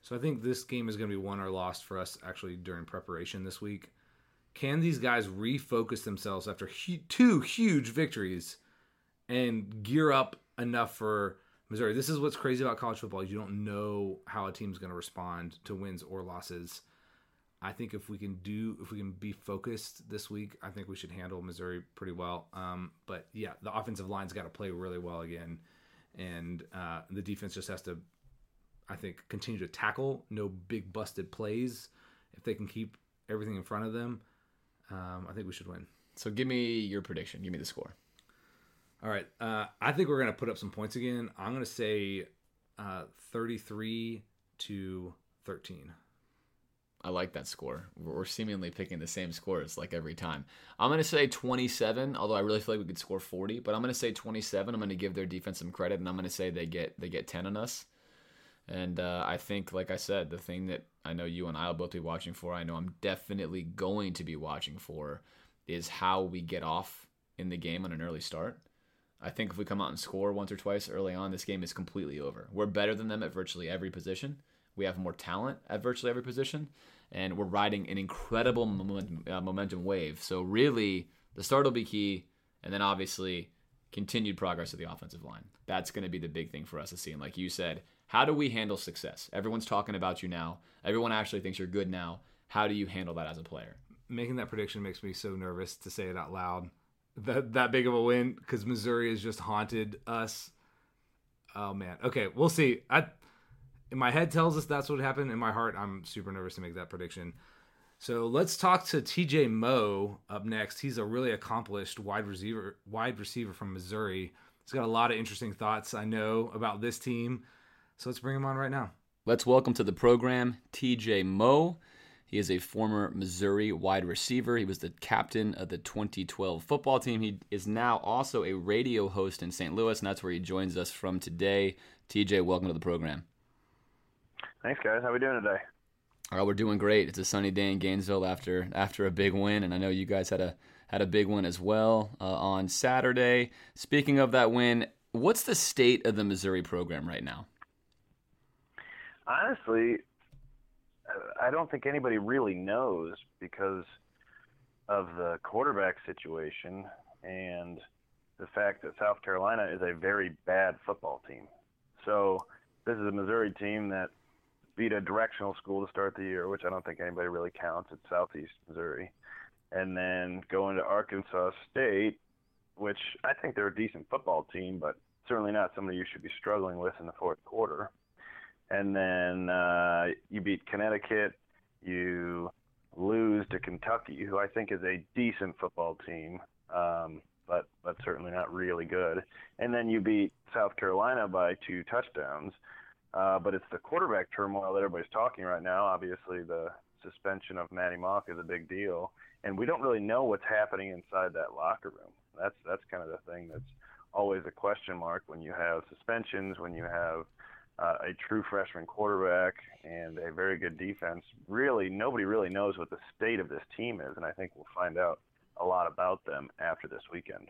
[0.02, 2.56] So I think this game is going to be won or lost for us actually
[2.58, 3.92] during preparation this week.
[4.54, 8.58] Can these guys refocus themselves after hu- two huge victories
[9.28, 11.38] and gear up enough for
[11.70, 11.94] Missouri?
[11.94, 13.24] This is what's crazy about college football.
[13.24, 16.82] You don't know how a team's going to respond to wins or losses.
[17.66, 20.88] I think if we can do, if we can be focused this week, I think
[20.88, 22.48] we should handle Missouri pretty well.
[22.54, 25.58] Um, but yeah, the offensive line's got to play really well again,
[26.16, 27.98] and uh, the defense just has to
[28.88, 31.90] I think continue to tackle, no big busted plays.
[32.38, 32.98] If they can keep
[33.30, 34.22] everything in front of them,
[34.92, 35.88] um, I think we should win.
[36.16, 37.42] So give me your prediction.
[37.42, 37.96] Give me the score.
[39.04, 41.32] All right, uh, I think we're gonna put up some points again.
[41.36, 42.28] I'm gonna say
[42.78, 44.24] uh, 33
[44.60, 45.92] to 13.
[47.06, 47.88] I like that score.
[47.96, 50.44] We're seemingly picking the same scores like every time.
[50.80, 53.76] I'm going to say 27, although I really feel like we could score 40, but
[53.76, 54.74] I'm going to say 27.
[54.74, 57.00] I'm going to give their defense some credit and I'm going to say they get
[57.00, 57.86] they get 10 on us.
[58.68, 61.68] And uh, I think, like I said, the thing that I know you and I
[61.68, 65.22] will both be watching for, I know I'm definitely going to be watching for,
[65.68, 67.06] is how we get off
[67.38, 68.60] in the game on an early start.
[69.22, 71.62] I think if we come out and score once or twice early on, this game
[71.62, 72.48] is completely over.
[72.52, 74.38] We're better than them at virtually every position.
[74.76, 76.70] We have more talent at virtually every position,
[77.16, 80.22] and we're riding an incredible momentum, uh, momentum wave.
[80.22, 82.28] So really, the start will be key,
[82.62, 83.50] and then obviously
[83.94, 85.46] continued progress of the offensive line.
[85.66, 87.14] That's going to be the big thing for us to see.
[87.14, 89.30] And like you said, how do we handle success?
[89.32, 90.60] Everyone's talking about you now.
[90.84, 92.20] Everyone actually thinks you're good now.
[92.48, 93.78] How do you handle that as a player?
[94.10, 96.70] Making that prediction makes me so nervous to say it out loud.
[97.18, 100.52] That that big of a win because Missouri has just haunted us.
[101.56, 101.96] Oh man.
[102.04, 102.82] Okay, we'll see.
[102.90, 103.06] I
[103.92, 105.32] my head tells us that's what happened.
[105.32, 107.34] In my heart, I'm super nervous to make that prediction.
[107.98, 110.80] So let's talk to TJ Moe up next.
[110.80, 114.34] He's a really accomplished wide receiver, wide receiver from Missouri.
[114.66, 117.44] He's got a lot of interesting thoughts I know about this team.
[117.98, 118.92] So let's bring him on right now.
[119.26, 121.78] Let's welcome to the program TJ Moe.
[122.26, 124.58] He is a former Missouri wide receiver.
[124.58, 127.22] He was the captain of the 2012 football team.
[127.22, 129.74] He is now also a radio host in St.
[129.74, 131.78] Louis, and that's where he joins us from today.
[132.10, 133.26] TJ, welcome to the program.
[134.66, 135.04] Thanks, guys.
[135.04, 135.62] How are we doing today?
[136.32, 137.08] All right, we're doing great.
[137.08, 140.08] It's a sunny day in Gainesville after after a big win, and I know you
[140.08, 140.56] guys had a
[140.88, 143.52] had a big one as well uh, on Saturday.
[143.76, 147.46] Speaking of that win, what's the state of the Missouri program right now?
[149.28, 149.98] Honestly,
[151.40, 153.86] I don't think anybody really knows because
[154.90, 156.86] of the quarterback situation
[157.24, 157.78] and
[158.40, 161.48] the fact that South Carolina is a very bad football team.
[162.04, 162.48] So
[162.88, 164.10] this is a Missouri team that
[164.76, 167.90] beat a directional school to start the year, which I don't think anybody really counts.
[167.92, 169.12] It's Southeast Missouri,
[169.72, 172.20] and then going to Arkansas State,
[172.76, 174.96] which I think they're a decent football team, but
[175.28, 177.90] certainly not somebody you should be struggling with in the fourth quarter.
[178.70, 181.34] And then uh, you beat Connecticut,
[181.84, 182.50] you
[182.98, 186.40] lose to Kentucky, who I think is a decent football team,
[186.74, 189.24] um, but but certainly not really good.
[189.60, 192.54] And then you beat South Carolina by two touchdowns.
[193.16, 195.86] Uh, but it's the quarterback turmoil that everybody's talking right now.
[195.86, 196.68] Obviously, the
[197.02, 199.12] suspension of Maty Mauk is a big deal,
[199.44, 202.12] and we don't really know what's happening inside that locker room.
[202.38, 203.72] That's that's kind of the thing that's
[204.14, 207.26] always a question mark when you have suspensions, when you have
[207.80, 211.24] uh, a true freshman quarterback and a very good defense.
[211.48, 214.66] Really, nobody really knows what the state of this team is, and I think we'll
[214.76, 215.20] find out
[215.58, 217.48] a lot about them after this weekend.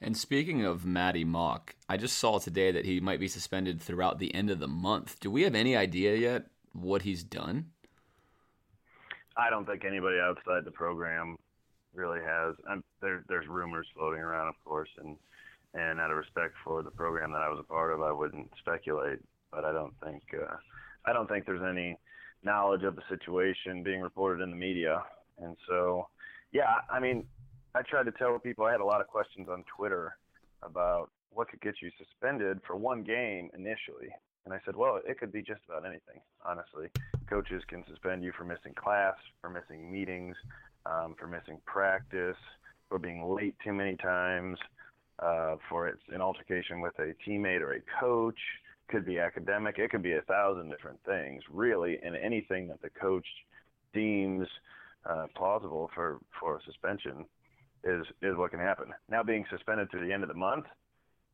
[0.00, 4.18] And speaking of Maty Mauk, I just saw today that he might be suspended throughout
[4.18, 5.18] the end of the month.
[5.20, 7.70] Do we have any idea yet what he's done?
[9.36, 11.36] I don't think anybody outside the program
[11.94, 12.54] really has.
[13.00, 15.16] There, there's rumors floating around, of course, and
[15.74, 18.48] and out of respect for the program that I was a part of, I wouldn't
[18.60, 19.18] speculate.
[19.50, 20.56] But I don't think uh,
[21.04, 21.98] I don't think there's any
[22.42, 25.02] knowledge of the situation being reported in the media.
[25.38, 26.08] And so,
[26.52, 27.26] yeah, I mean,
[27.76, 30.16] I tried to tell people I had a lot of questions on Twitter
[30.62, 34.14] about what could get you suspended for one game initially.
[34.44, 36.88] And I said, well, it could be just about anything, honestly.
[37.28, 40.36] Coaches can suspend you for missing class, for missing meetings,
[40.86, 42.36] um, for missing practice,
[42.88, 44.56] for being late too many times,
[45.18, 48.38] uh, for it's an altercation with a teammate or a coach.
[48.88, 49.78] Could be academic.
[49.78, 53.26] It could be a thousand different things, really, and anything that the coach
[53.94, 54.46] deems
[55.08, 57.24] uh, plausible for for a suspension
[57.84, 58.86] is is what can happen.
[59.08, 60.66] Now, being suspended to the end of the month,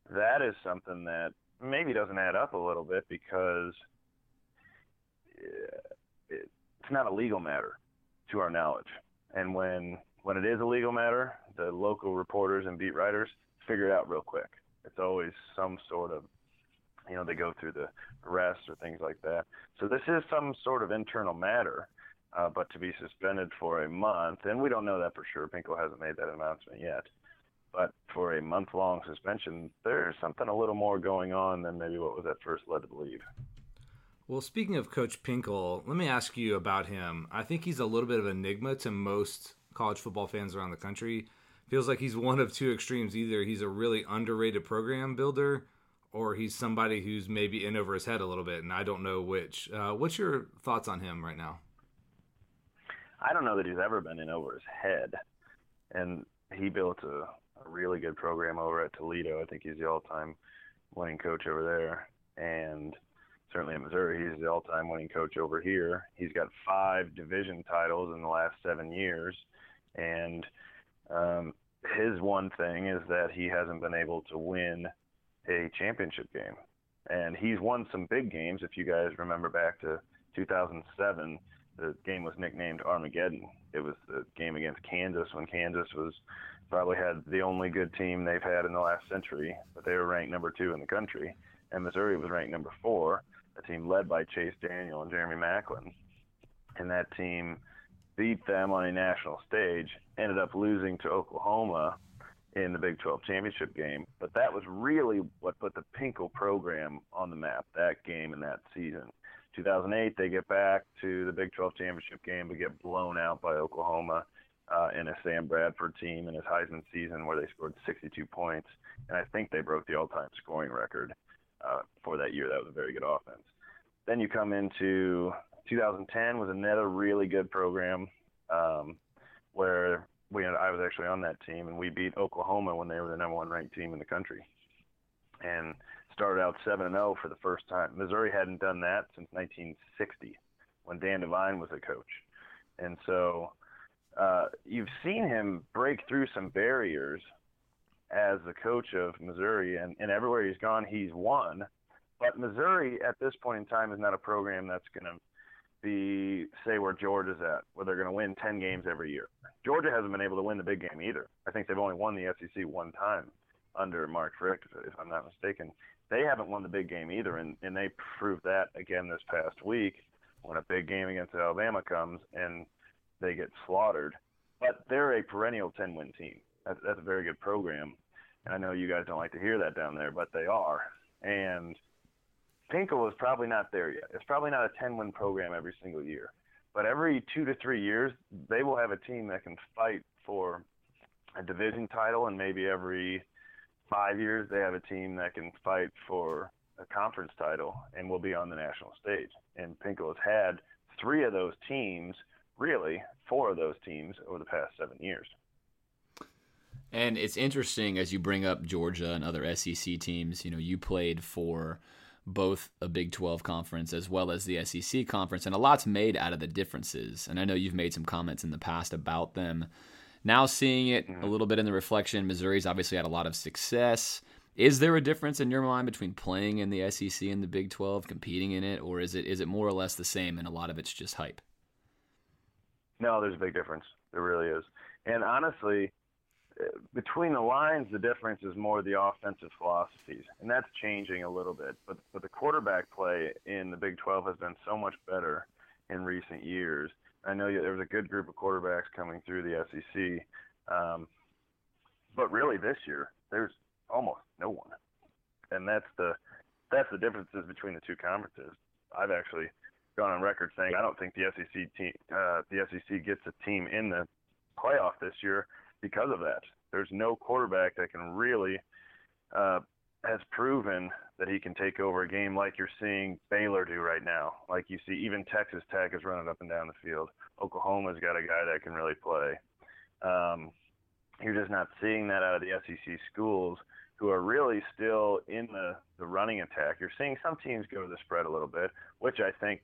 [0.09, 1.31] that is something that
[1.61, 3.73] maybe doesn't add up a little bit because
[6.29, 7.77] it's not a legal matter
[8.31, 8.87] to our knowledge.
[9.33, 13.29] And when when it is a legal matter, the local reporters and beat writers
[13.67, 14.49] figure it out real quick.
[14.85, 16.23] It's always some sort of,
[17.09, 17.87] you know, they go through the
[18.25, 19.45] arrests or things like that.
[19.79, 21.87] So this is some sort of internal matter.
[22.37, 25.49] Uh, but to be suspended for a month, and we don't know that for sure.
[25.49, 27.03] Pinkel hasn't made that announcement yet.
[27.73, 31.97] But for a month long suspension, there's something a little more going on than maybe
[31.97, 33.21] what was at first led to believe.
[34.27, 37.27] Well, speaking of Coach Pinkel, let me ask you about him.
[37.31, 40.71] I think he's a little bit of an enigma to most college football fans around
[40.71, 41.25] the country
[41.69, 43.15] feels like he's one of two extremes.
[43.15, 45.65] Either he's a really underrated program builder,
[46.13, 49.01] or he's somebody who's maybe in over his head a little bit, and I don't
[49.01, 49.69] know which.
[49.71, 51.59] Uh, what's your thoughts on him right now?
[53.21, 55.13] I don't know that he's ever been in over his head,
[55.93, 57.27] and he built a,
[57.63, 59.41] a really good program over at Toledo.
[59.41, 60.35] I think he's the all-time
[60.95, 62.09] winning coach over there,
[62.43, 62.93] and
[63.53, 66.03] certainly in Missouri, he's the all-time winning coach over here.
[66.15, 69.35] He's got five division titles in the last seven years,
[69.95, 70.45] and
[71.09, 71.53] um,
[71.97, 74.87] his one thing is that he hasn't been able to win
[75.47, 76.55] a championship game.
[77.09, 78.61] And he's won some big games.
[78.63, 79.99] If you guys remember back to
[80.35, 81.39] 2007,
[81.77, 83.47] the game was nicknamed Armageddon.
[83.73, 86.13] It was the game against Kansas when Kansas was
[86.69, 90.07] probably had the only good team they've had in the last century, but they were
[90.07, 91.35] ranked number two in the country.
[91.71, 93.23] And Missouri was ranked number four,
[93.57, 95.93] a team led by Chase Daniel and Jeremy Maclin.
[96.77, 97.57] And that team
[98.17, 101.97] beat them on a national stage, ended up losing to Oklahoma
[102.55, 104.05] in the Big 12 championship game.
[104.19, 108.43] But that was really what put the Pinkel program on the map, that game and
[108.43, 109.09] that season.
[109.55, 113.53] 2008, they get back to the Big 12 championship game, but get blown out by
[113.53, 114.25] Oklahoma
[114.73, 118.67] uh, in a Sam Bradford team in his Heisman season where they scored 62 points.
[119.09, 121.13] And I think they broke the all time scoring record
[121.67, 122.47] uh, for that year.
[122.47, 123.43] That was a very good offense.
[124.07, 125.31] Then you come into
[125.69, 128.07] 2010 was another really good program
[128.49, 128.97] um,
[129.53, 132.99] where we had, I was actually on that team and we beat Oklahoma when they
[132.99, 134.45] were the number one ranked team in the country
[135.43, 135.73] and
[136.13, 137.91] started out 7 and 0 for the first time.
[137.95, 140.37] Missouri hadn't done that since 1960
[140.85, 142.05] when Dan Devine was a coach.
[142.79, 143.51] And so
[144.19, 147.21] uh, you've seen him break through some barriers
[148.11, 151.63] as the coach of Missouri, and, and everywhere he's gone, he's won.
[152.19, 155.19] But Missouri at this point in time is not a program that's going to
[155.81, 159.27] be say where Georgia's at, where they're going to win 10 games every year.
[159.65, 161.27] Georgia hasn't been able to win the big game either.
[161.47, 163.31] I think they've only won the SEC one time
[163.75, 165.71] under Mark Richt, if I'm not mistaken.
[166.11, 167.89] They haven't won the big game either, and, and they
[168.19, 169.95] proved that again this past week
[170.41, 172.65] when a big game against Alabama comes and
[173.21, 174.13] they get slaughtered.
[174.59, 176.39] But they're a perennial 10 win team.
[176.65, 177.95] That's, that's a very good program.
[178.45, 180.81] And I know you guys don't like to hear that down there, but they are.
[181.21, 181.77] And
[182.71, 184.03] Pinkel is probably not there yet.
[184.13, 186.33] It's probably not a 10 win program every single year.
[186.73, 188.11] But every two to three years,
[188.49, 190.63] they will have a team that can fight for
[191.37, 193.23] a division title, and maybe every
[193.91, 198.19] five years, they have a team that can fight for a conference title and will
[198.19, 199.29] be on the national stage.
[199.55, 200.61] And Pinkel has had
[200.99, 202.15] three of those teams,
[202.57, 205.27] really, four of those teams over the past seven years.
[206.91, 210.43] And it's interesting as you bring up Georgia and other SEC teams.
[210.43, 211.79] You know, you played for
[212.25, 216.17] both a Big 12 conference as well as the SEC conference, and a lot's made
[216.17, 217.27] out of the differences.
[217.29, 219.65] And I know you've made some comments in the past about them.
[220.23, 221.27] Now seeing it a mm-hmm.
[221.27, 224.21] little bit in the reflection, Missouri's obviously had a lot of success.
[224.55, 227.69] Is there a difference in your mind between playing in the SEC and the Big
[227.69, 230.47] 12, competing in it, or is it is it more or less the same and
[230.47, 231.41] a lot of it's just hype?
[232.99, 233.85] No, there's a big difference.
[234.11, 234.63] There really is.
[235.05, 235.91] And honestly,
[236.59, 241.29] eh, between the lines, the difference is more the offensive philosophies, and that's changing a
[241.29, 241.75] little bit.
[241.87, 245.47] But but the quarterback play in the Big 12 has been so much better
[245.89, 246.91] in recent years.
[247.25, 250.25] I know there was a good group of quarterbacks coming through the SEC,
[250.73, 251.07] um,
[252.15, 253.51] but really this year there's
[253.89, 254.69] almost no one,
[255.51, 256.13] and that's the
[256.71, 258.51] that's the differences between the two conferences.
[258.97, 259.47] I've actually
[259.97, 263.45] gone on record saying I don't think the SEC team uh, the SEC gets a
[263.45, 264.07] team in the
[264.57, 265.47] playoff this year
[265.81, 266.41] because of that.
[266.71, 268.57] There's no quarterback that can really
[269.35, 269.59] uh,
[270.05, 270.89] has proven
[271.19, 274.33] that he can take over a game like you're seeing Baylor do right now.
[274.49, 277.09] Like you see, even Texas Tech is running up and down the field.
[277.41, 279.33] Oklahoma's got a guy that can really play.
[280.01, 280.51] Um,
[281.23, 283.59] you're just not seeing that out of the SEC schools
[283.97, 286.77] who are really still in the, the running attack.
[286.79, 289.61] You're seeing some teams go to the spread a little bit, which I think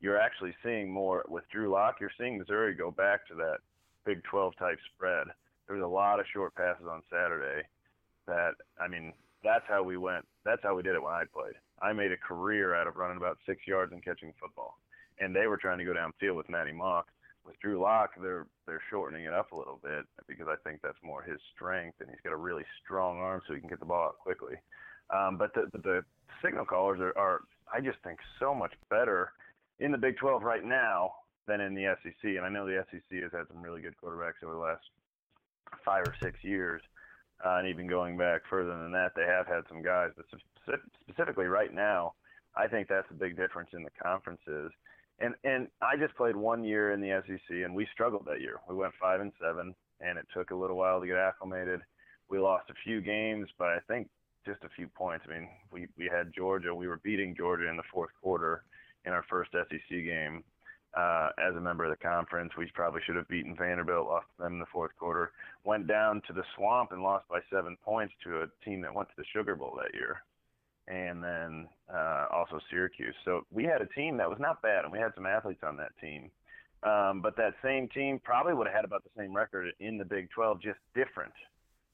[0.00, 1.96] you're actually seeing more with Drew Lock.
[2.00, 3.58] You're seeing Missouri go back to that
[4.06, 5.26] Big 12 type spread.
[5.66, 7.62] There was a lot of short passes on Saturday
[8.28, 9.12] that, I mean,
[9.44, 10.24] that's how we went.
[10.44, 11.54] That's how we did it when I played.
[11.80, 14.78] I made a career out of running about six yards and catching football.
[15.20, 17.06] And they were trying to go downfield with Maty Mauk.
[17.44, 20.98] With Drew Lock, they're they're shortening it up a little bit because I think that's
[21.02, 23.84] more his strength, and he's got a really strong arm, so he can get the
[23.84, 24.54] ball out quickly.
[25.10, 26.04] Um, but the, the
[26.42, 27.40] signal callers are, are,
[27.72, 29.32] I just think, so much better
[29.80, 31.14] in the Big 12 right now
[31.46, 32.14] than in the SEC.
[32.22, 34.84] And I know the SEC has had some really good quarterbacks over the last
[35.84, 36.80] five or six years.
[37.44, 40.10] Uh, and even going back further than that, they have had some guys.
[40.16, 42.14] But specifically right now,
[42.56, 44.70] I think that's a big difference in the conferences.
[45.18, 48.60] And and I just played one year in the SEC, and we struggled that year.
[48.68, 51.80] We went five and seven, and it took a little while to get acclimated.
[52.28, 54.08] We lost a few games, but I think
[54.46, 55.24] just a few points.
[55.28, 56.74] I mean, we we had Georgia.
[56.74, 58.64] We were beating Georgia in the fourth quarter
[59.04, 60.44] in our first SEC game,
[60.94, 62.52] uh, as a member of the conference.
[62.56, 65.32] We probably should have beaten Vanderbilt, lost them in the fourth quarter.
[65.64, 69.08] Went down to the swamp and lost by seven points to a team that went
[69.08, 70.22] to the Sugar Bowl that year,
[70.88, 73.14] and then uh, also Syracuse.
[73.24, 75.76] So we had a team that was not bad, and we had some athletes on
[75.78, 76.30] that team.
[76.82, 80.04] Um, but that same team probably would have had about the same record in the
[80.04, 81.32] Big 12, just different.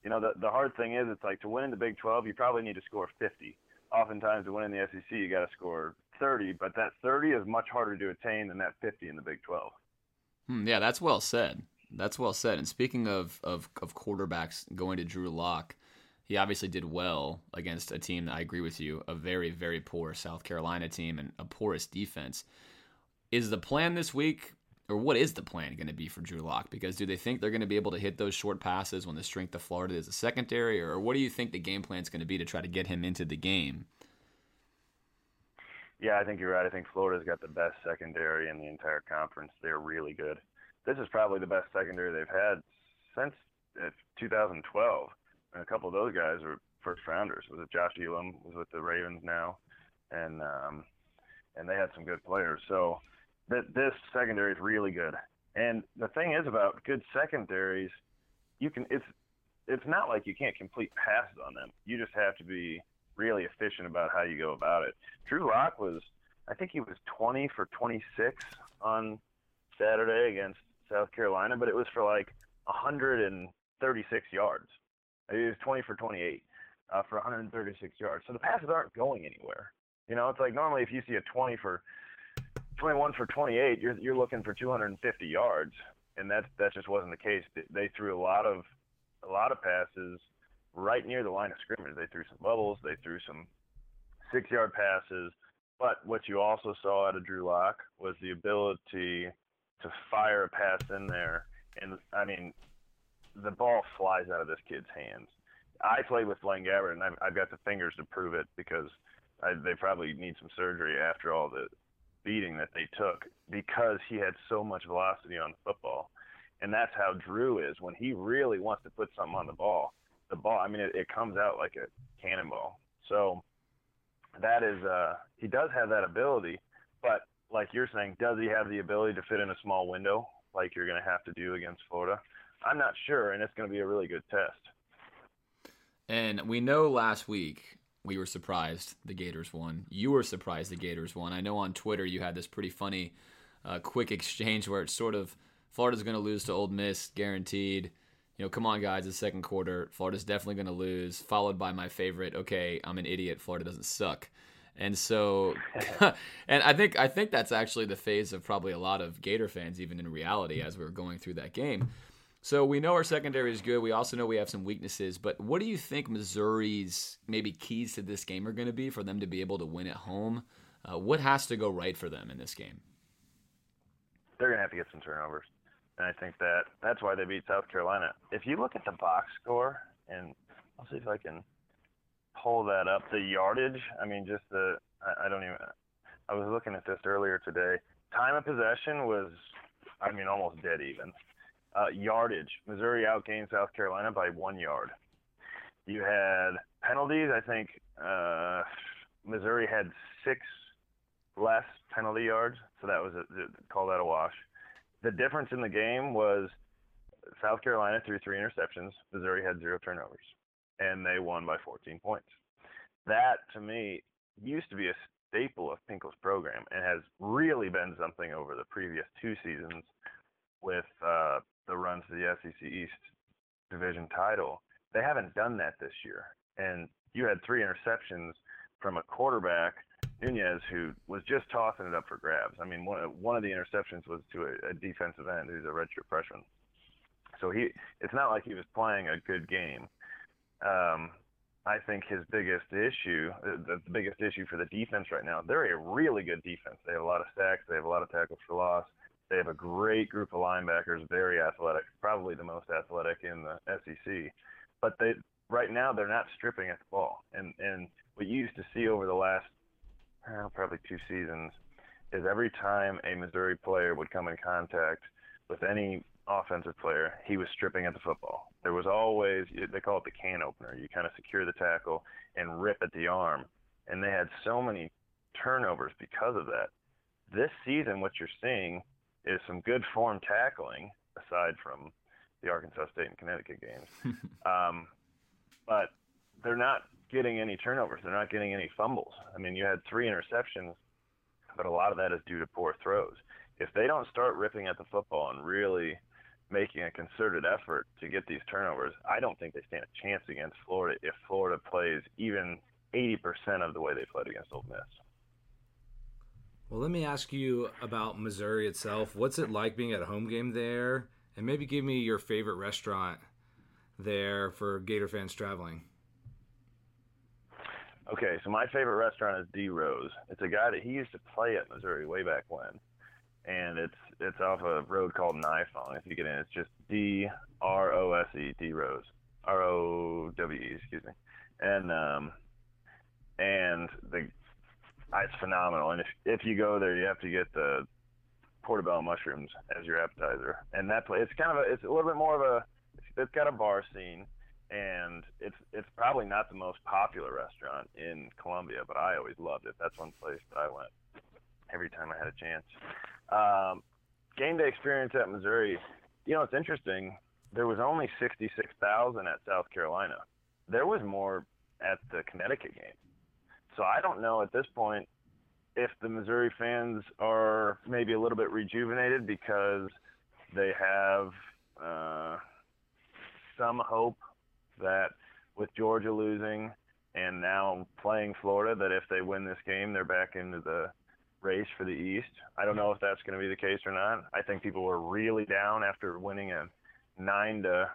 [0.03, 2.25] You know, the the hard thing is, it's like to win in the Big 12,
[2.25, 3.55] you probably need to score 50.
[3.91, 7.47] Oftentimes, to win in the SEC, you got to score 30, but that 30 is
[7.47, 9.71] much harder to attain than that 50 in the Big 12.
[10.47, 11.61] Hmm, yeah, that's well said.
[11.91, 12.57] That's well said.
[12.57, 15.75] And speaking of, of, of quarterbacks going to Drew Lock,
[16.25, 19.79] he obviously did well against a team that I agree with you, a very, very
[19.79, 22.45] poor South Carolina team and a porous defense.
[23.31, 24.53] Is the plan this week,
[24.87, 26.69] or what is the plan going to be for Drew Lock?
[26.69, 29.15] Because do they think they're going to be able to hit those short passes when
[29.15, 32.01] the strength of Florida is a secondary, or what do you think the game plan
[32.01, 33.85] is going to be to try to get him into the game?
[35.99, 36.65] Yeah, I think you're right.
[36.65, 39.51] I think Florida's got the best secondary in the entire conference.
[39.61, 40.37] They're really good.
[40.85, 42.61] This is probably the best secondary they've had
[43.17, 43.33] since
[43.83, 43.89] uh,
[44.19, 45.09] 2012.
[45.53, 47.43] And a couple of those guys are first rounders.
[47.51, 49.57] Was it Josh Elam was with the Ravens now,
[50.11, 50.83] and um,
[51.57, 52.61] and they had some good players.
[52.67, 52.99] So
[53.51, 55.15] th- this secondary is really good.
[55.55, 57.89] And the thing is about good secondaries,
[58.59, 59.05] you can it's
[59.67, 61.69] it's not like you can't complete passes on them.
[61.85, 62.81] You just have to be
[63.19, 64.95] really efficient about how you go about it.
[65.27, 66.01] Drew Lock was,
[66.47, 68.33] I think he was 20 for 26
[68.81, 69.19] on
[69.77, 70.59] Saturday against
[70.89, 72.33] South Carolina, but it was for like
[72.65, 74.67] 136 yards.
[75.29, 76.41] He was 20 for 28
[76.93, 78.23] uh, for 136 yards.
[78.25, 79.71] So the passes aren't going anywhere.
[80.07, 81.83] You know, it's like normally if you see a 20 for
[82.77, 85.73] 21 for 28, you're you're looking for 250 yards,
[86.17, 87.43] and that that just wasn't the case.
[87.69, 88.63] They threw a lot of
[89.27, 90.19] a lot of passes
[90.73, 91.95] right near the line of scrimmage.
[91.95, 93.47] They threw some bubbles, they threw some
[94.33, 95.31] six yard passes,
[95.79, 99.27] But what you also saw out of Drew Lock was the ability
[99.81, 101.45] to fire a pass in there,
[101.81, 102.53] and I mean,
[103.35, 105.27] the ball flies out of this kid's hands.
[105.81, 108.89] I played with Blaine and I've, I've got the fingers to prove it because
[109.41, 111.67] I, they probably need some surgery after all the
[112.25, 116.11] beating that they took because he had so much velocity on the football.
[116.61, 119.93] And that's how Drew is when he really wants to put something on the ball.
[120.29, 121.87] The ball, I mean, it, it comes out like a
[122.21, 122.79] cannonball.
[123.07, 123.43] So
[124.41, 126.59] that is, uh, he does have that ability,
[127.01, 127.21] but
[127.51, 130.75] like you're saying, does he have the ability to fit in a small window like
[130.75, 132.19] you're going to have to do against Florida?
[132.63, 135.71] I'm not sure, and it's going to be a really good test.
[136.07, 139.85] And we know last week we were surprised the Gators won.
[139.89, 141.33] You were surprised the Gators won.
[141.33, 143.13] I know on Twitter you had this pretty funny,
[143.63, 145.35] uh, quick exchange where it's sort of
[145.71, 147.91] Florida's going to lose to Ole Miss, guaranteed.
[148.39, 151.19] You know, come on, guys, the second quarter, Florida's definitely going to lose.
[151.19, 153.41] Followed by my favorite, okay, I'm an idiot.
[153.41, 154.29] Florida doesn't suck.
[154.77, 155.55] And so,
[156.47, 159.49] and I think I think that's actually the phase of probably a lot of Gator
[159.49, 161.89] fans, even in reality, as we were going through that game.
[162.41, 163.79] So we know our secondary is good.
[163.79, 165.17] We also know we have some weaknesses.
[165.17, 168.89] But what do you think Missouri's maybe keys to this game are going to be
[168.89, 170.43] for them to be able to win at home?
[170.85, 172.79] Uh, what has to go right for them in this game?
[174.37, 175.43] They're going to have to get some turnovers,
[175.99, 178.13] and I think that that's why they beat South Carolina.
[178.31, 180.33] If you look at the box score, and
[180.79, 181.43] I'll see if I can
[182.41, 183.81] pull that up, the yardage.
[184.01, 185.57] I mean, just the I, I don't even.
[186.29, 187.75] I was looking at this earlier today.
[188.15, 189.31] Time of possession was,
[190.01, 191.11] I mean, almost dead even.
[191.75, 194.89] Uh, yardage, Missouri outgained South Carolina by one yard.
[195.85, 196.51] You had
[196.83, 197.29] penalties.
[197.33, 197.69] I think
[198.03, 198.61] uh,
[199.25, 199.89] Missouri had
[200.23, 200.39] six
[201.35, 204.33] less penalty yards, so that was a, call that a wash.
[205.03, 206.49] The difference in the game was
[207.41, 208.91] South Carolina threw three interceptions.
[209.13, 210.19] Missouri had zero turnovers,
[210.79, 212.27] and they won by 14 points.
[213.07, 214.03] That to me
[214.41, 214.93] used to be a
[215.29, 219.83] staple of Pinkel's program and has really been something over the previous two seasons
[220.61, 222.91] with uh, the runs to the SEC East
[223.71, 224.61] division title.
[224.93, 226.25] They haven't done that this year.
[226.57, 228.31] And you had three interceptions
[228.81, 229.73] from a quarterback,
[230.21, 232.55] Nunez, who was just tossing it up for grabs.
[232.61, 235.69] I mean, one, one of the interceptions was to a, a defensive end who's a
[235.69, 236.43] redshirt freshman.
[237.39, 237.67] So he,
[238.01, 239.87] it's not like he was playing a good game.
[240.61, 241.11] Um,
[241.65, 245.73] I think his biggest issue, the, the biggest issue for the defense right now, they're
[245.73, 246.77] a really good defense.
[246.85, 247.63] They have a lot of sacks.
[247.69, 248.85] They have a lot of tackles for loss.
[249.29, 253.59] They have a great group of linebackers, very athletic, probably the most athletic in the
[253.67, 254.33] SEC.
[254.81, 255.13] But they
[255.49, 257.23] right now they're not stripping at the ball.
[257.33, 259.45] And and what you used to see over the last
[260.27, 261.51] well, probably two seasons
[262.11, 265.01] is every time a Missouri player would come in contact
[265.49, 268.51] with any offensive player, he was stripping at the football.
[268.63, 270.77] There was always they call it the can opener.
[270.79, 272.03] You kind of secure the tackle
[272.35, 273.45] and rip at the arm.
[273.87, 274.91] And they had so many
[275.41, 276.69] turnovers because of that.
[277.33, 278.81] This season, what you're seeing
[279.25, 281.91] is some good form tackling aside from
[282.43, 284.15] the Arkansas State and Connecticut games.
[284.45, 284.87] um,
[285.67, 285.89] but
[286.43, 288.01] they're not getting any turnovers.
[288.03, 289.13] They're not getting any fumbles.
[289.35, 290.73] I mean, you had three interceptions,
[291.57, 293.15] but a lot of that is due to poor throws.
[293.59, 295.97] If they don't start ripping at the football and really
[296.51, 300.23] making a concerted effort to get these turnovers, I don't think they stand a chance
[300.29, 302.57] against Florida if Florida plays even
[302.93, 303.17] 80%
[303.61, 304.79] of the way they played against Ole Miss.
[306.69, 309.15] Well, let me ask you about Missouri itself.
[309.15, 311.09] What's it like being at a home game there?
[311.35, 313.19] And maybe give me your favorite restaurant
[313.97, 315.81] there for Gator fans traveling.
[318.11, 320.11] Okay, so my favorite restaurant is D Rose.
[320.29, 322.79] It's a guy that he used to play at Missouri way back when,
[323.45, 325.97] and it's it's off a road called Nifong.
[325.97, 327.27] If you get in, it's just D
[327.61, 329.03] R O S E D Rose
[329.43, 331.11] R O W E, excuse me,
[331.61, 332.31] and um,
[333.37, 334.27] and the
[335.11, 335.91] Ah, it's phenomenal.
[335.91, 337.87] And if if you go there, you have to get the
[338.63, 340.57] portobello mushrooms as your appetizer.
[340.73, 342.65] And that place, it's kind of a, it's a little bit more of a,
[343.21, 344.25] it's got a bar scene,
[344.71, 349.65] and it's it's probably not the most popular restaurant in Columbia, but I always loved
[349.65, 349.75] it.
[349.79, 350.89] That's one place that I went
[351.73, 352.65] every time I had a chance.
[353.31, 353.83] Um,
[354.37, 355.77] game day experience at Missouri.
[356.25, 357.17] You know, it's interesting.
[357.53, 360.17] There was only sixty-six thousand at South Carolina.
[360.67, 361.45] There was more
[361.81, 362.97] at the Connecticut game.
[363.75, 365.07] So I don't know at this point
[365.75, 369.89] if the Missouri fans are maybe a little bit rejuvenated because
[370.53, 371.31] they have
[371.81, 372.37] uh,
[373.57, 374.17] some hope
[374.79, 375.09] that
[375.55, 376.71] with Georgia losing
[377.15, 380.91] and now playing Florida, that if they win this game, they're back into the
[381.41, 382.27] race for the East.
[382.57, 384.25] I don't know if that's going to be the case or not.
[384.33, 386.65] I think people were really down after winning a
[387.17, 387.89] nine to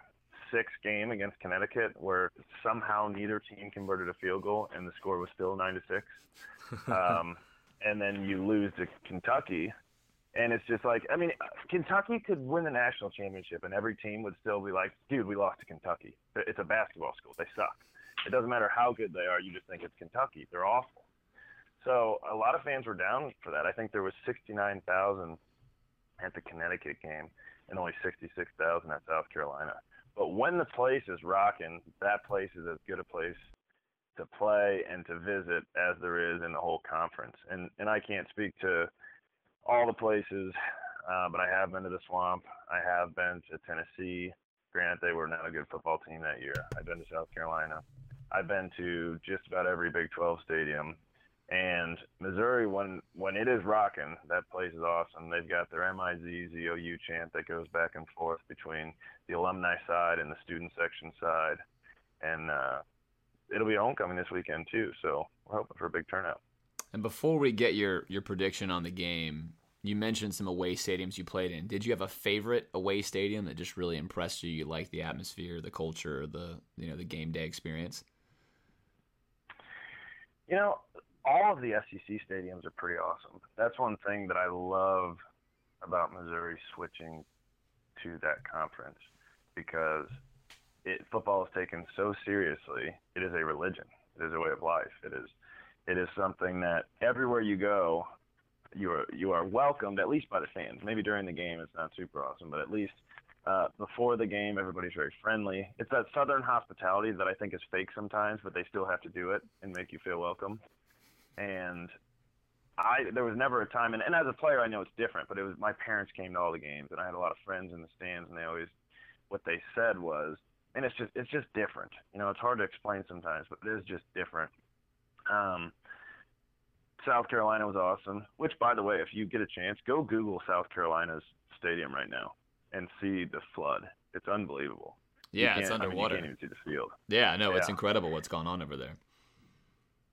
[0.51, 2.31] six game against Connecticut where
[2.63, 6.05] somehow neither team converted a field goal and the score was still nine to six.
[6.87, 7.37] Um,
[7.85, 9.71] and then you lose to Kentucky,
[10.35, 11.31] and it's just like I mean,
[11.69, 15.35] Kentucky could win the national championship, and every team would still be like, "Dude, we
[15.35, 16.15] lost to Kentucky.
[16.35, 17.33] It's a basketball school.
[17.37, 17.77] They suck."
[18.25, 19.39] It doesn't matter how good they are.
[19.39, 20.47] You just think it's Kentucky.
[20.51, 21.05] They're awful.
[21.83, 23.65] So a lot of fans were down for that.
[23.65, 25.37] I think there was 69,000
[26.23, 27.29] at the Connecticut game
[27.69, 29.75] and only 66,000 at South Carolina.
[30.17, 33.35] But when the place is rocking, that place is as good a place
[34.17, 37.35] to play and to visit as there is in the whole conference.
[37.51, 38.87] And and I can't speak to
[39.65, 40.53] all the places,
[41.09, 42.43] uh, but I have been to the Swamp.
[42.69, 44.31] I have been to Tennessee.
[44.71, 46.55] Granted, they were not a good football team that year.
[46.77, 47.81] I've been to South Carolina.
[48.31, 50.95] I've been to just about every Big 12 stadium.
[51.49, 55.29] And Missouri, when when it is rocking, that place is awesome.
[55.29, 58.93] They've got their M-I-Z-Z-O-U chant that goes back and forth between
[59.27, 61.57] the alumni side and the student section side,
[62.23, 62.79] and uh,
[63.53, 64.91] it'll be homecoming this weekend too.
[65.03, 66.41] So we're hoping for a big turnout.
[66.95, 69.51] And before we get your your prediction on the game,
[69.83, 71.67] you mentioned some away stadiums you played in.
[71.67, 74.49] Did you have a favorite away stadium that just really impressed you?
[74.49, 78.05] You like the atmosphere, the culture, the you know the game day experience?
[80.47, 80.79] You know,
[81.25, 83.41] all of the SEC stadiums are pretty awesome.
[83.57, 85.17] That's one thing that I love
[85.83, 87.25] about Missouri switching
[88.03, 88.99] to that conference
[89.53, 90.07] because
[90.85, 92.95] it, football is taken so seriously.
[93.17, 93.83] It is a religion.
[94.17, 94.95] It is a way of life.
[95.03, 95.27] It is
[95.87, 98.07] it is something that everywhere you go,
[98.75, 100.81] you are you are welcomed at least by the fans.
[100.83, 102.93] Maybe during the game it's not super awesome, but at least
[103.45, 105.69] uh, before the game everybody's very friendly.
[105.79, 109.09] It's that southern hospitality that I think is fake sometimes, but they still have to
[109.09, 110.59] do it and make you feel welcome
[111.37, 111.89] and
[112.77, 115.29] I there was never a time and, and as a player I know it's different,
[115.29, 117.31] but it was my parents came to all the games and I had a lot
[117.31, 118.67] of friends in the stands and they always
[119.29, 120.37] what they said was
[120.75, 121.91] and it's just it's just different.
[122.13, 124.51] You know, it's hard to explain sometimes, but it is just different.
[125.31, 125.71] Um
[127.05, 130.41] South Carolina was awesome, which by the way, if you get a chance, go Google
[130.47, 131.23] South Carolina's
[131.57, 132.33] stadium right now
[132.73, 133.83] and see the flood.
[134.13, 134.95] It's unbelievable.
[135.31, 136.15] Yeah, it's underwater.
[136.15, 136.91] I mean, you can't even see the field.
[137.07, 137.57] Yeah, no, yeah.
[137.57, 138.95] it's incredible what's going on over there.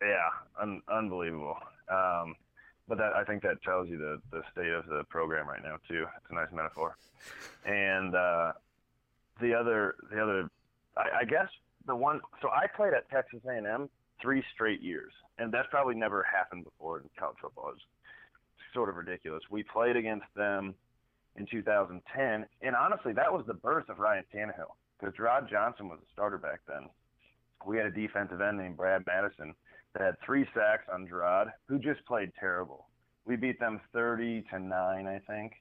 [0.03, 0.29] Yeah,
[0.61, 1.57] un- unbelievable.
[1.89, 2.35] Um,
[2.89, 5.77] but that I think that tells you the the state of the program right now
[5.89, 6.07] too.
[6.17, 6.97] It's a nice metaphor.
[7.65, 8.53] And uh,
[9.41, 10.51] the other the other,
[10.97, 11.49] I, I guess
[11.87, 12.21] the one.
[12.41, 13.89] So I played at Texas A&M
[14.23, 17.73] three straight years, and that's probably never happened before in college football.
[17.75, 17.83] It's
[18.73, 19.43] sort of ridiculous.
[19.51, 20.75] We played against them
[21.37, 25.99] in 2010, and honestly, that was the birth of Ryan Tannehill because Rod Johnson was
[26.01, 26.89] a starter back then.
[27.67, 29.55] We had a defensive end named Brad Madison
[29.93, 32.87] that had three sacks on Jerrod, who just played terrible.
[33.25, 35.53] We beat them 30 to nine, I think.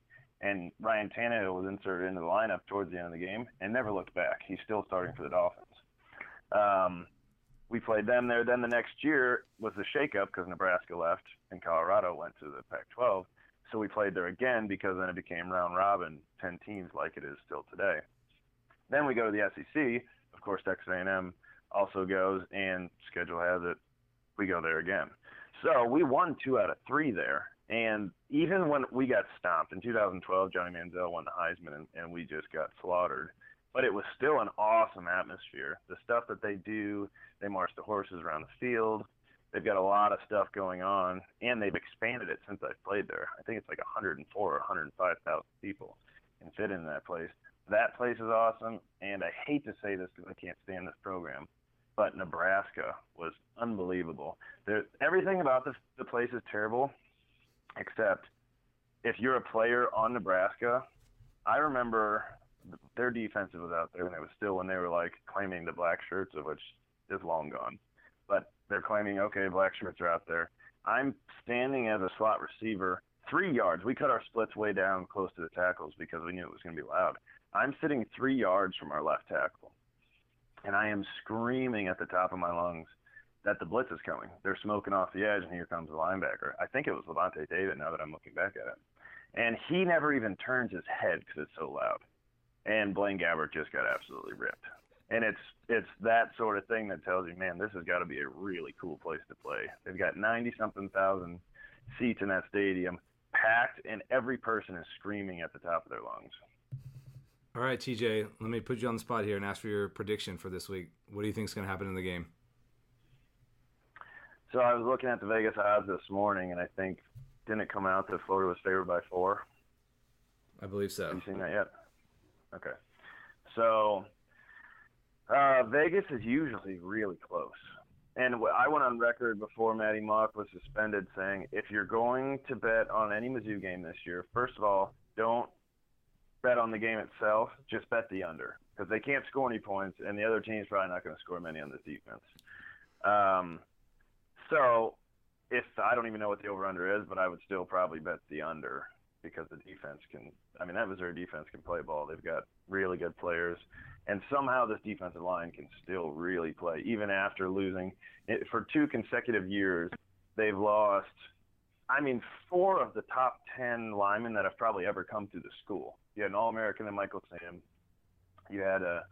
[0.41, 3.71] And Ryan Tannehill was inserted into the lineup towards the end of the game and
[3.71, 4.39] never looked back.
[4.47, 5.67] He's still starting for the Dolphins.
[6.51, 7.05] Um,
[7.71, 8.43] we played them there.
[8.43, 12.61] Then the next year was the shakeup because Nebraska left and Colorado went to the
[12.69, 13.25] Pac-12.
[13.71, 17.23] So we played there again because then it became round robin, 10 teams like it
[17.23, 17.99] is still today.
[18.89, 20.03] Then we go to the SEC.
[20.33, 21.33] Of course, Texas A&M
[21.71, 23.77] also goes, and schedule has it
[24.37, 25.07] we go there again.
[25.63, 27.45] So we won two out of three there.
[27.69, 32.11] And even when we got stomped in 2012, Johnny Manziel won the Heisman, and, and
[32.11, 33.29] we just got slaughtered.
[33.73, 35.79] But it was still an awesome atmosphere.
[35.87, 37.09] The stuff that they do,
[37.41, 39.03] they march the horses around the field.
[39.53, 43.07] They've got a lot of stuff going on, and they've expanded it since I've played
[43.07, 43.27] there.
[43.37, 45.97] I think it's like 104 or 105,000 people
[46.41, 47.29] can fit in that place.
[47.69, 50.95] That place is awesome, and I hate to say this because I can't stand this
[51.03, 51.47] program,
[51.95, 54.37] but Nebraska was unbelievable.
[54.65, 56.91] There, everything about the, the place is terrible,
[57.77, 58.25] except
[59.03, 60.83] if you're a player on Nebraska.
[61.45, 62.25] I remember
[62.95, 65.71] their defense was out there, and it was still when they were like claiming the
[65.71, 66.61] black shirts, of which
[67.09, 67.77] is long gone.
[68.27, 70.51] But they're claiming, okay, black shirts are out there.
[70.85, 71.13] I'm
[71.43, 73.83] standing as a slot receiver, three yards.
[73.83, 76.61] We cut our splits way down close to the tackles because we knew it was
[76.63, 77.17] going to be loud.
[77.53, 79.71] I'm sitting three yards from our left tackle
[80.63, 82.87] and I am screaming at the top of my lungs
[83.43, 84.29] that the blitz is coming.
[84.43, 86.53] They're smoking off the edge, and here comes the linebacker.
[86.59, 87.77] I think it was Lavonte David.
[87.77, 88.79] Now that I'm looking back at it,
[89.33, 91.99] and he never even turns his head because it's so loud.
[92.65, 94.65] And Blaine Gabbert just got absolutely ripped.
[95.09, 98.05] And it's it's that sort of thing that tells you, man, this has got to
[98.05, 99.63] be a really cool place to play.
[99.85, 101.39] They've got ninety something thousand
[101.99, 102.97] seats in that stadium,
[103.33, 106.31] packed, and every person is screaming at the top of their lungs.
[107.53, 109.89] All right, TJ, let me put you on the spot here and ask for your
[109.89, 110.89] prediction for this week.
[111.11, 112.27] What do you think is going to happen in the game?
[114.53, 116.99] So I was looking at the Vegas odds this morning, and I think
[117.45, 119.45] didn't it come out that Florida was favored by four?
[120.61, 121.07] I believe so.
[121.07, 121.67] Have you seen that yet?
[122.53, 122.75] Okay.
[123.55, 124.05] So
[125.29, 127.51] uh, Vegas is usually really close,
[128.15, 132.55] And I went on record before Maty Mauk was suspended saying, if you're going to
[132.55, 135.49] bet on any Mizzou game this year, first of all, don't
[136.43, 137.49] bet on the game itself.
[137.69, 140.89] Just bet the under because they can't score any points, and the other team's probably
[140.89, 142.21] not going to score many on this defense.
[143.05, 143.59] Um,
[144.49, 144.95] so,
[145.49, 148.19] if I don't even know what the over/under is, but I would still probably bet
[148.29, 148.85] the under
[149.23, 150.31] because the defense can.
[150.59, 152.05] I mean, that Missouri defense can play ball.
[152.05, 153.57] They've got really good players,
[154.07, 157.91] and somehow this defensive line can still really play even after losing
[158.27, 159.91] it, for two consecutive years.
[160.35, 161.07] They've lost.
[161.89, 165.49] I mean, four of the top ten linemen that have probably ever come through the
[165.63, 165.97] school.
[166.15, 167.61] You had an All-American in Michael Sam.
[168.49, 169.03] You had a,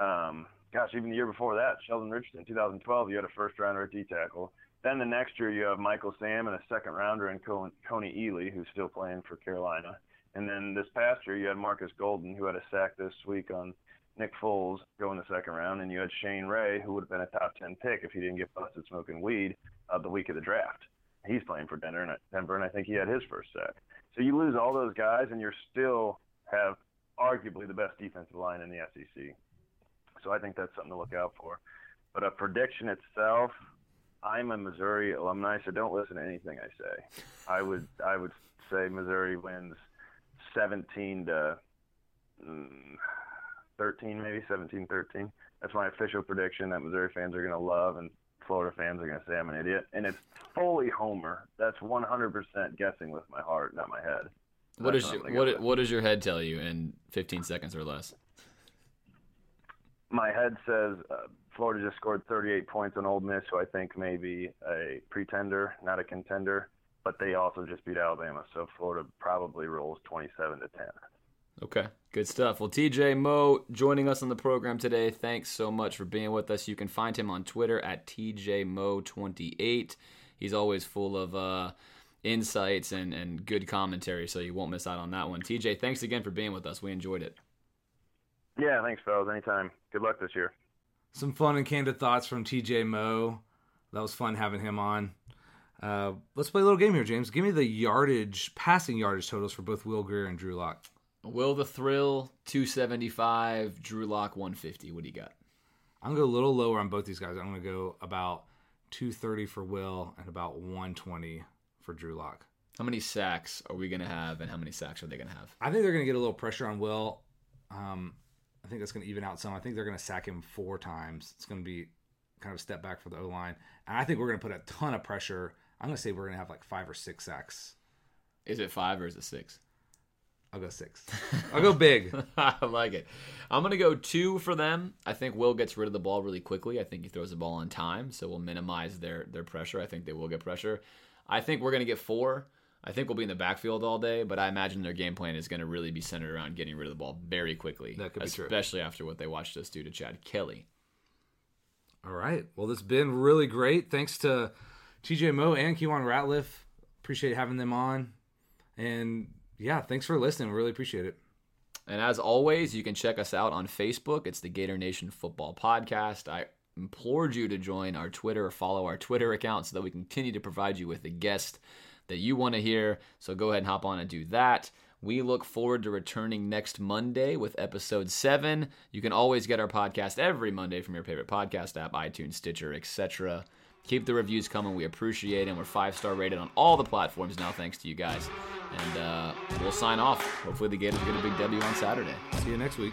[0.00, 3.90] um, gosh, even the year before that, Sheldon Richardson, 2012, you had a first-rounder at
[3.90, 4.52] D tackle.
[4.82, 8.52] Then the next year, you have Michael Sam and a second rounder in Kony Ealy,
[8.52, 9.98] who's still playing for Carolina.
[10.34, 13.50] And then this past year, you had Marcus Golden, who had a sack this week
[13.50, 13.74] on
[14.18, 15.82] Nick Foles going the second round.
[15.82, 18.20] And you had Shane Ray, who would have been a top 10 pick if he
[18.20, 19.56] didn't get busted smoking weed
[19.90, 20.82] uh, the week of the draft.
[21.26, 23.74] He's playing for Denver, and I think he had his first sack.
[24.16, 26.18] So you lose all those guys, and you still
[26.50, 26.76] have
[27.18, 29.36] arguably the best defensive line in the SEC.
[30.24, 31.58] So I think that's something to look out for.
[32.14, 33.50] But a prediction itself,
[34.22, 37.22] I'm a Missouri alumni, so don't listen to anything I say.
[37.48, 38.32] I would I would
[38.70, 39.76] say Missouri wins
[40.54, 41.58] 17 to
[42.46, 42.68] mm,
[43.78, 45.32] 13, maybe 17 13.
[45.62, 48.10] That's my official prediction that Missouri fans are going to love and
[48.46, 49.86] Florida fans are going to say I'm an idiot.
[49.92, 50.18] And it's
[50.54, 51.48] fully Homer.
[51.58, 54.28] That's 100% guessing with my heart, not my head.
[54.78, 58.14] What is your, what what does your head tell you in 15 seconds or less?
[60.10, 63.96] My head says uh, Florida just scored 38 points on Ole Miss, who I think
[63.96, 66.68] may be a pretender, not a contender.
[67.02, 70.86] But they also just beat Alabama, so Florida probably rolls 27 to 10.
[71.62, 72.60] Okay, good stuff.
[72.60, 75.10] Well, TJ Moe joining us on the program today.
[75.10, 76.68] Thanks so much for being with us.
[76.68, 79.96] You can find him on Twitter at TJMoe28.
[80.38, 81.72] He's always full of uh,
[82.22, 85.42] insights and, and good commentary, so you won't miss out on that one.
[85.42, 86.80] TJ, thanks again for being with us.
[86.80, 87.36] We enjoyed it.
[88.60, 89.28] Yeah, thanks, fellas.
[89.30, 89.70] Anytime.
[89.92, 90.52] Good luck this year.
[91.12, 93.40] Some fun and candid thoughts from TJ Moe.
[93.92, 95.12] That was fun having him on.
[95.82, 97.30] Uh, let's play a little game here, James.
[97.30, 100.84] Give me the yardage, passing yardage totals for both Will Grier and Drew Lock.
[101.24, 104.92] Will the Thrill 275, Drew Lock 150.
[104.92, 105.32] What do you got?
[106.02, 107.36] I'm gonna go a little lower on both these guys.
[107.36, 108.44] I'm gonna go about
[108.90, 111.42] 230 for Will and about 120
[111.82, 112.46] for Drew Lock.
[112.78, 115.54] How many sacks are we gonna have, and how many sacks are they gonna have?
[115.60, 117.20] I think they're gonna get a little pressure on Will.
[117.70, 118.14] Um,
[118.64, 119.54] I think that's going to even out some.
[119.54, 121.34] I think they're going to sack him four times.
[121.36, 121.86] It's going to be
[122.40, 123.54] kind of a step back for the O line,
[123.86, 125.54] and I think we're going to put a ton of pressure.
[125.80, 127.74] I'm going to say we're going to have like five or six sacks.
[128.46, 129.58] Is it five or is it six?
[130.52, 131.06] I'll go six.
[131.54, 132.14] I'll go big.
[132.36, 133.06] I like it.
[133.50, 134.94] I'm going to go two for them.
[135.06, 136.80] I think Will gets rid of the ball really quickly.
[136.80, 139.80] I think he throws the ball on time, so we'll minimize their their pressure.
[139.80, 140.82] I think they will get pressure.
[141.28, 142.48] I think we're going to get four.
[142.82, 145.34] I think we'll be in the backfield all day, but I imagine their game plan
[145.34, 147.94] is going to really be centered around getting rid of the ball very quickly.
[147.98, 148.44] That could be especially true.
[148.46, 150.66] Especially after what they watched us do to Chad Kelly.
[152.06, 152.46] All right.
[152.56, 153.90] Well, this has been really great.
[153.90, 154.52] Thanks to
[155.02, 156.46] TJ Moe and Keiwan Ratliff.
[157.02, 158.14] Appreciate having them on.
[158.78, 159.28] And
[159.58, 160.48] yeah, thanks for listening.
[160.48, 161.18] We really appreciate it.
[161.86, 164.26] And as always, you can check us out on Facebook.
[164.26, 166.28] It's the Gator Nation Football Podcast.
[166.28, 166.46] I
[166.76, 170.32] implored you to join our Twitter or follow our Twitter account so that we continue
[170.32, 171.58] to provide you with the guest
[172.10, 172.98] that you want to hear.
[173.18, 174.70] So go ahead and hop on and do that.
[175.02, 178.68] We look forward to returning next Monday with episode 7.
[178.92, 182.74] You can always get our podcast every Monday from your favorite podcast app, iTunes, Stitcher,
[182.74, 183.46] etc.
[183.84, 184.74] Keep the reviews coming.
[184.74, 185.50] We appreciate it.
[185.50, 188.28] And we're five star rated on all the platforms now, thanks to you guys.
[188.76, 189.32] And uh,
[189.62, 190.22] we'll sign off.
[190.42, 192.14] Hopefully, the Gators get a big W on Saturday.
[192.42, 192.92] See you next week.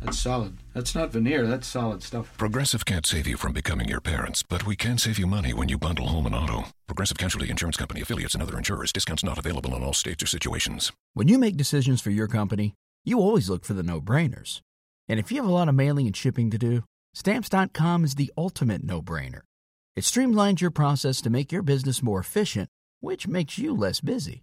[0.00, 0.56] That's solid.
[0.74, 2.32] That's not veneer, that's solid stuff.
[2.38, 5.68] Progressive can't save you from becoming your parents, but we can save you money when
[5.68, 6.66] you bundle home and auto.
[6.86, 8.92] Progressive Casualty Insurance Company affiliates and other insurers.
[8.92, 10.92] Discounts not available in all states or situations.
[11.14, 12.74] When you make decisions for your company,
[13.04, 14.60] you always look for the no brainers.
[15.08, 18.32] And if you have a lot of mailing and shipping to do, stamps.com is the
[18.36, 19.40] ultimate no brainer.
[19.94, 22.68] It streamlines your process to make your business more efficient,
[23.00, 24.42] which makes you less busy.